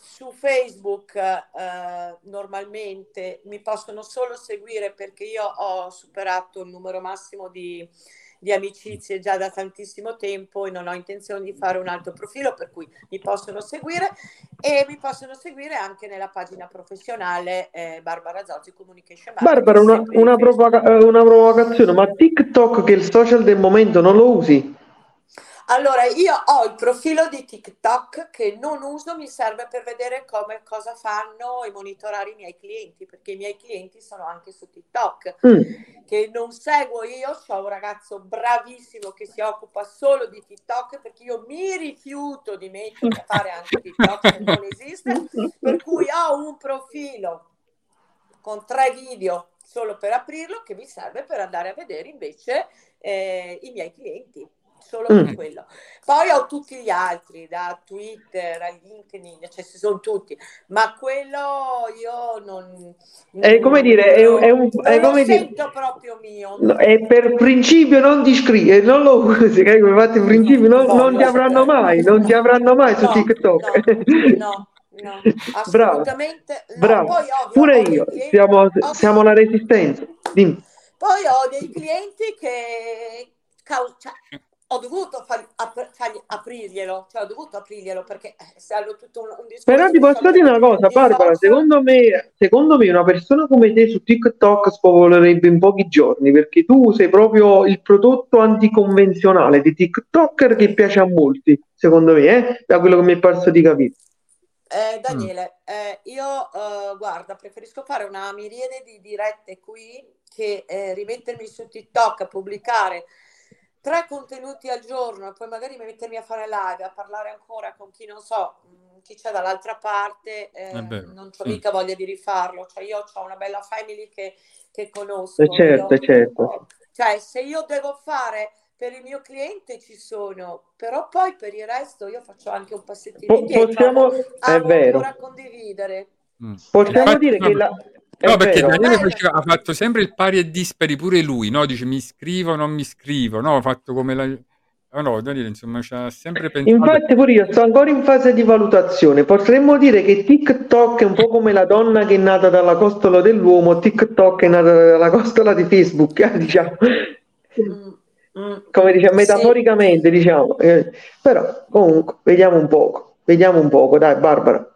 [0.00, 7.48] su Facebook eh, normalmente mi possono solo seguire perché io ho superato il numero massimo
[7.50, 7.88] di
[8.40, 12.54] di amicizie già da tantissimo tempo e non ho intenzione di fare un altro profilo,
[12.54, 14.10] per cui mi possono seguire
[14.58, 19.64] e mi possono seguire anche nella pagina professionale eh, Barbara Zorzi Communication Marketing.
[19.64, 24.00] Barbara, una, una, provoca- eh, una provocazione, ma TikTok che è il social del momento
[24.00, 24.78] non lo usi?
[25.72, 30.62] Allora, io ho il profilo di TikTok che non uso, mi serve per vedere come,
[30.64, 35.36] cosa fanno e monitorare i miei clienti, perché i miei clienti sono anche su TikTok,
[35.46, 36.04] mm.
[36.06, 41.22] che non seguo io, ho un ragazzo bravissimo che si occupa solo di TikTok, perché
[41.22, 45.28] io mi rifiuto di mettere a fare anche TikTok che non esiste,
[45.60, 47.50] per cui ho un profilo
[48.40, 52.66] con tre video solo per aprirlo che mi serve per andare a vedere invece
[52.98, 55.24] eh, i miei clienti solo mm.
[55.24, 55.66] per quello.
[56.04, 60.36] Poi ho tutti gli altri, da Twitter a LinkedIn, cioè ci sono tutti,
[60.68, 62.94] ma quello io non...
[63.38, 64.68] È come dire, è, è un...
[64.82, 66.56] È come dire, proprio mio.
[66.60, 70.94] No, è per principio non ti scrivi, non lo usi, come fatti principio non, no,
[70.94, 74.36] non ti avranno mai, non ti avranno mai su TikTok.
[74.36, 74.68] no.
[75.02, 75.18] No,
[75.54, 76.64] assolutamente.
[76.76, 77.14] Bravo, no.
[77.14, 77.50] bravo.
[77.52, 80.04] Pure io, siamo, siamo la resistenza.
[80.34, 80.62] Dimmi.
[80.98, 83.32] Poi ho dei clienti che
[83.98, 84.12] cioè,
[84.72, 89.22] ho dovuto far, ap- fargli, aprirglielo, cioè ho dovuto aprirglielo perché eh, se hanno tutto
[89.22, 89.64] un, un discorso...
[89.64, 93.88] Però ti posso dire una cosa, Barbara, secondo me, secondo me una persona come te
[93.88, 100.54] su TikTok spopolerebbe in pochi giorni perché tu sei proprio il prodotto anticonvenzionale di TikToker
[100.54, 102.64] che piace a molti, secondo me, eh?
[102.64, 103.94] da quello che mi è parso di capire.
[104.68, 105.74] Eh, Daniele, mm.
[105.74, 110.00] eh, io eh, guarda, preferisco fare una miriade di dirette qui
[110.32, 113.06] che eh, rimettermi su TikTok a pubblicare
[113.80, 117.90] tre contenuti al giorno e poi magari mettermi a fare live, a parlare ancora con
[117.90, 121.48] chi non so, mm, chi c'è dall'altra parte, eh, non ho sì.
[121.48, 122.66] mica voglia di rifarlo.
[122.66, 124.34] Cioè io ho una bella family che,
[124.70, 125.42] che conosco.
[125.42, 126.66] Eh certo, io, certo.
[126.92, 131.66] Cioè se io devo fare per il mio cliente ci sono, però poi per il
[131.66, 134.98] resto io faccio anche un passettino po- indietro, possiamo, è vero.
[134.98, 136.08] ancora condividere.
[136.42, 136.54] Mm.
[136.70, 137.70] Possiamo dire che la,
[138.22, 141.64] No, perché Daniele faceva, ha fatto sempre il pari e dispari pure lui, no?
[141.64, 143.56] Dice mi iscrivo, non mi iscrivo, no?
[143.56, 144.28] Ha fatto come la...
[144.92, 146.76] Oh no, Daniele, insomma, ci ha sempre pensato...
[146.76, 149.24] Infatti pure io sto ancora in fase di valutazione.
[149.24, 153.22] Potremmo dire che TikTok è un po' come la donna che è nata dalla costola
[153.22, 156.76] dell'uomo, TikTok è nata dalla costola di Facebook, eh, diciamo.
[157.60, 157.88] Mm,
[158.38, 158.56] mm.
[158.70, 160.14] come diciamo, metaforicamente, sì.
[160.14, 160.58] diciamo.
[160.58, 160.90] Eh,
[161.22, 163.16] però, comunque, vediamo un poco.
[163.24, 164.69] Vediamo un poco, dai, Barbara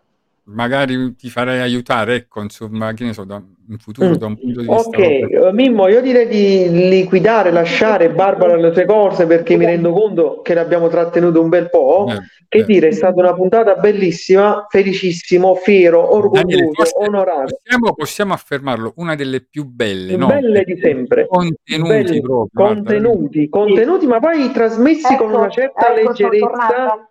[0.44, 4.14] magari ti farei aiutare, ecco, insomma, che ne so, da, in futuro mm.
[4.14, 4.88] da un punto di vista.
[4.88, 5.52] Ok, proprio...
[5.52, 10.54] Mimmo, io direi di liquidare, lasciare Barbara le sue cose perché mi rendo conto che
[10.54, 12.06] l'abbiamo trattenuto un bel po'.
[12.08, 12.18] Eh,
[12.48, 12.64] che eh.
[12.64, 17.58] dire, è stata una puntata bellissima, felicissimo, fiero, orgoglioso, onorato.
[17.62, 20.26] Possiamo, possiamo, affermarlo, una delle più belle, no?
[20.26, 21.26] belle di sempre.
[21.26, 22.66] Contenuti Belli, proprio.
[22.66, 23.72] Contenuti, guarda.
[23.72, 27.08] contenuti, ma poi trasmessi ecco, con una certa ecco, leggerezza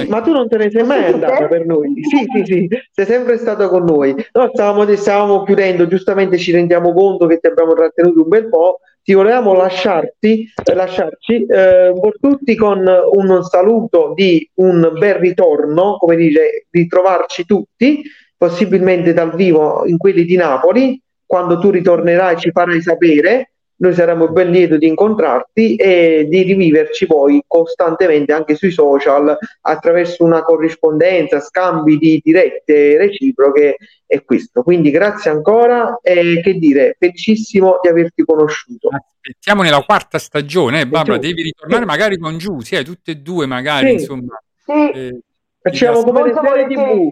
[0.00, 1.92] sì, ma tu non te ne sei mai andato per noi.
[2.02, 4.12] Sì, sì, sì, sei sempre stato con noi.
[4.32, 8.80] No, stavamo, stavamo chiudendo, giustamente ci rendiamo conto che ti abbiamo trattenuto un bel po'.
[9.04, 16.16] Ti volevamo lasciarti, eh, lasciarci eh, tutti con un saluto di un bel ritorno, come
[16.16, 18.02] dice, di trovarci tutti,
[18.36, 21.00] possibilmente dal vivo in quelli di Napoli.
[21.24, 27.06] Quando tu ritornerai ci farai sapere noi saremo ben lieto di incontrarti e di riviverci
[27.06, 33.76] poi costantemente anche sui social attraverso una corrispondenza, scambi di dirette reciproche
[34.06, 34.62] e questo.
[34.62, 38.88] Quindi grazie ancora e che dire, felicissimo di averti conosciuto.
[38.88, 41.86] Aspettiamo nella quarta stagione, eh, Barbara, devi ritornare sì.
[41.88, 43.92] magari con giù, sì, tutte e due magari, sì.
[43.94, 44.40] insomma.
[44.64, 44.90] Sì.
[44.90, 45.18] Eh,
[45.60, 47.08] Facciamo come le serie TV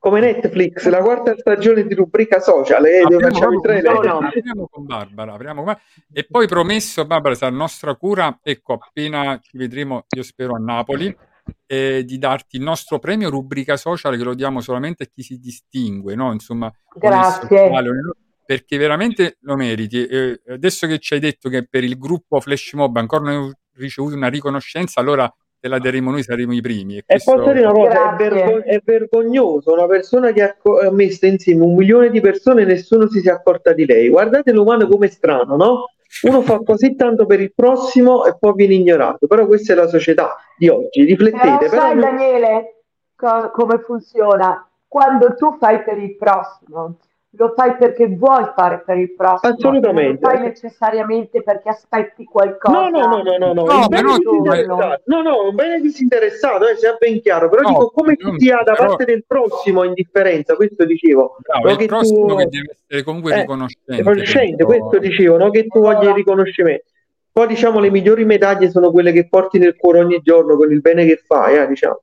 [0.00, 4.00] come Netflix, la quarta stagione di rubrica social e eh, facciamo i trailer.
[4.00, 4.26] No, no.
[4.28, 5.76] Apriamo con Barbara, apriamo con...
[6.10, 11.14] e poi promesso Barbara sarà nostra cura, ecco appena ci vedremo, io spero a Napoli,
[11.66, 15.38] eh, di darti il nostro premio rubrica social che lo diamo solamente a chi si
[15.38, 16.32] distingue, no?
[16.32, 17.70] Insomma, grazie.
[18.46, 20.06] perché veramente lo meriti.
[20.06, 23.52] Eh, adesso che ci hai detto che per il gruppo Flash Mob ancora non hai
[23.74, 25.30] ricevuto una riconoscenza, allora
[25.60, 26.96] te la daremo noi, saremo i primi.
[26.96, 27.34] E, questo...
[27.34, 30.56] posso dire una cosa, è, vergog- è, vergognoso una persona che ha,
[30.86, 34.08] ha messo insieme un milione di persone e nessuno si sia accorta di lei.
[34.08, 35.84] Guardate l'umano come è strano, no?
[36.22, 39.86] Uno fa così tanto per il prossimo e poi viene ignorato, però questa è la
[39.86, 41.68] società di oggi, riflettete.
[41.68, 42.10] Però sai però...
[42.10, 42.82] Daniele
[43.14, 44.66] co- come funziona?
[44.88, 46.96] Quando tu fai per il prossimo,
[47.34, 50.18] lo fai perché vuoi fare per il prossimo, assolutamente.
[50.20, 52.88] Non lo fai necessariamente perché aspetti qualcosa.
[52.88, 55.02] No, no, no, no, no, no, no, bene disinteressato.
[55.04, 58.62] no, no, un bene disinteressato, eh, sia ben chiaro, però no, dico come tu sia
[58.64, 61.36] da parte del prossimo indifferenza, questo dicevo.
[61.62, 62.36] No, il prossimo tu...
[62.36, 63.96] che deve essere comunque eh, riconoscente.
[63.96, 65.50] Riconoscente, questo dicevo, no?
[65.50, 66.84] che tu voglia il riconoscimento.
[67.32, 70.80] Poi diciamo le migliori medaglie sono quelle che porti nel cuore ogni giorno con il
[70.80, 72.00] bene che fai, eh, diciamo.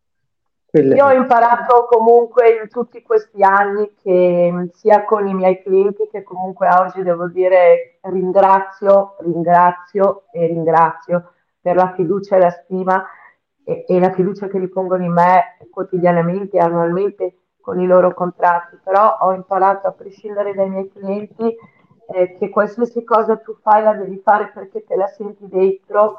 [0.69, 0.95] Quelle...
[0.95, 6.23] Io ho imparato comunque in tutti questi anni che sia con i miei clienti che
[6.23, 11.31] comunque oggi devo dire ringrazio, ringrazio e ringrazio
[11.61, 13.05] per la fiducia e la stima
[13.63, 19.17] e, e la fiducia che ripongono in me quotidianamente, annualmente con i loro contratti, però
[19.21, 21.55] ho imparato a prescindere dai miei clienti
[22.09, 26.17] eh, che qualsiasi cosa tu fai la devi fare perché te la senti dentro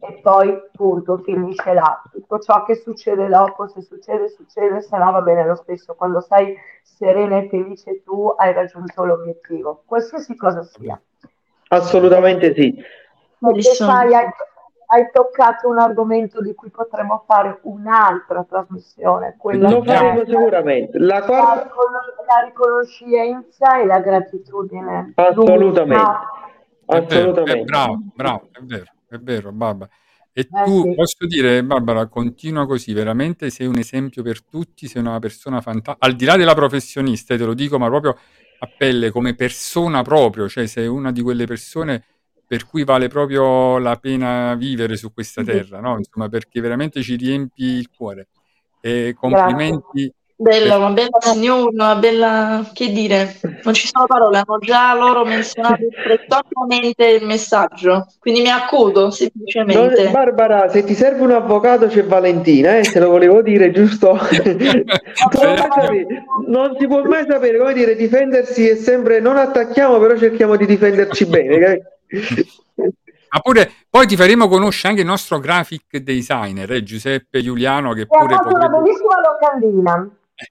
[0.00, 2.02] e poi punto, finisce là.
[2.10, 5.94] Tutto ciò che succede dopo, se succede, succede, se no va bene lo stesso.
[5.94, 11.00] Quando sei serena e felice tu hai raggiunto l'obiettivo, qualsiasi cosa sia.
[11.68, 12.74] Assolutamente sì.
[13.60, 14.28] Sai, hai,
[14.86, 19.36] hai, toccato un argomento di cui potremmo fare un'altra trasmissione.
[19.38, 20.98] Quella Lo faremo sicuramente.
[20.98, 21.70] La, quarta...
[22.26, 25.12] la, riconoscenza e la gratitudine.
[25.16, 26.10] Assolutamente.
[26.86, 27.60] Assolutamente.
[27.60, 29.90] È bravo, bravo, è vero è vero, Barbara.
[30.32, 30.94] E eh, tu, sì.
[30.94, 36.06] posso dire, Barbara, continua così, veramente sei un esempio per tutti, sei una persona fantastica,
[36.06, 38.18] al di là della professionista, te lo dico, ma proprio
[38.58, 42.04] a pelle, come persona proprio, cioè sei una di quelle persone
[42.46, 45.96] per cui vale proprio la pena vivere su questa terra, no?
[45.96, 48.28] Insomma, perché veramente ci riempi il cuore.
[48.80, 52.70] E complimenti, Bella, una bella signora, una bella...
[52.74, 58.50] che dire, non ci sono parole, hanno già loro menzionato espressamente il messaggio, quindi mi
[58.50, 60.02] accudo semplicemente.
[60.02, 64.12] Non, Barbara, se ti serve un avvocato c'è Valentina, eh, se lo volevo dire, giusto?
[66.48, 70.66] non si può mai sapere, come dire, difendersi è sempre, non attacchiamo, però cerchiamo di
[70.66, 71.82] difenderci bene.
[73.30, 78.00] Ma pure, poi ti faremo conoscere anche il nostro graphic designer, eh, Giuseppe Giuliano, che,
[78.00, 78.34] che pure...
[78.34, 78.66] Ha fatto potrebbe...
[78.66, 80.10] una bellissima locandina.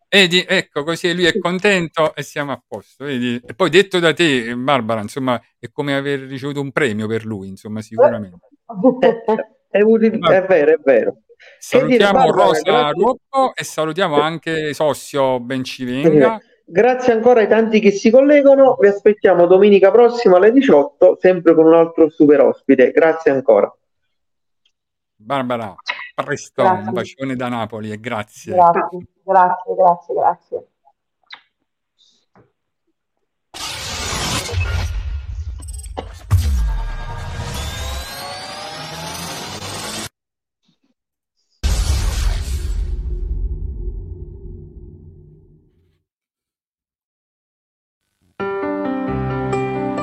[0.10, 3.06] Vedi, ecco, così lui è contento e siamo a posto.
[3.06, 3.40] Vedi?
[3.46, 7.50] E poi detto da te, Barbara, insomma, è come aver ricevuto un premio per lui,
[7.50, 8.38] insomma, sicuramente.
[9.70, 11.18] è, utile, è vero, è vero.
[11.60, 12.90] Salutiamo dire, Rosa.
[12.90, 16.40] Ruoppo e salutiamo anche Sossio Bencivenga.
[16.68, 21.68] Grazie ancora ai tanti che si collegano, vi aspettiamo domenica prossima alle 18, sempre con
[21.68, 22.90] un altro super ospite.
[22.90, 23.72] Grazie ancora.
[25.16, 25.76] Barbara,
[26.16, 26.88] presto, grazie.
[26.88, 28.54] un bacione da Napoli e grazie.
[28.54, 30.68] Grazie, grazie, grazie, grazie.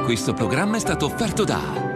[0.05, 1.92] Questo programma è stato offerto da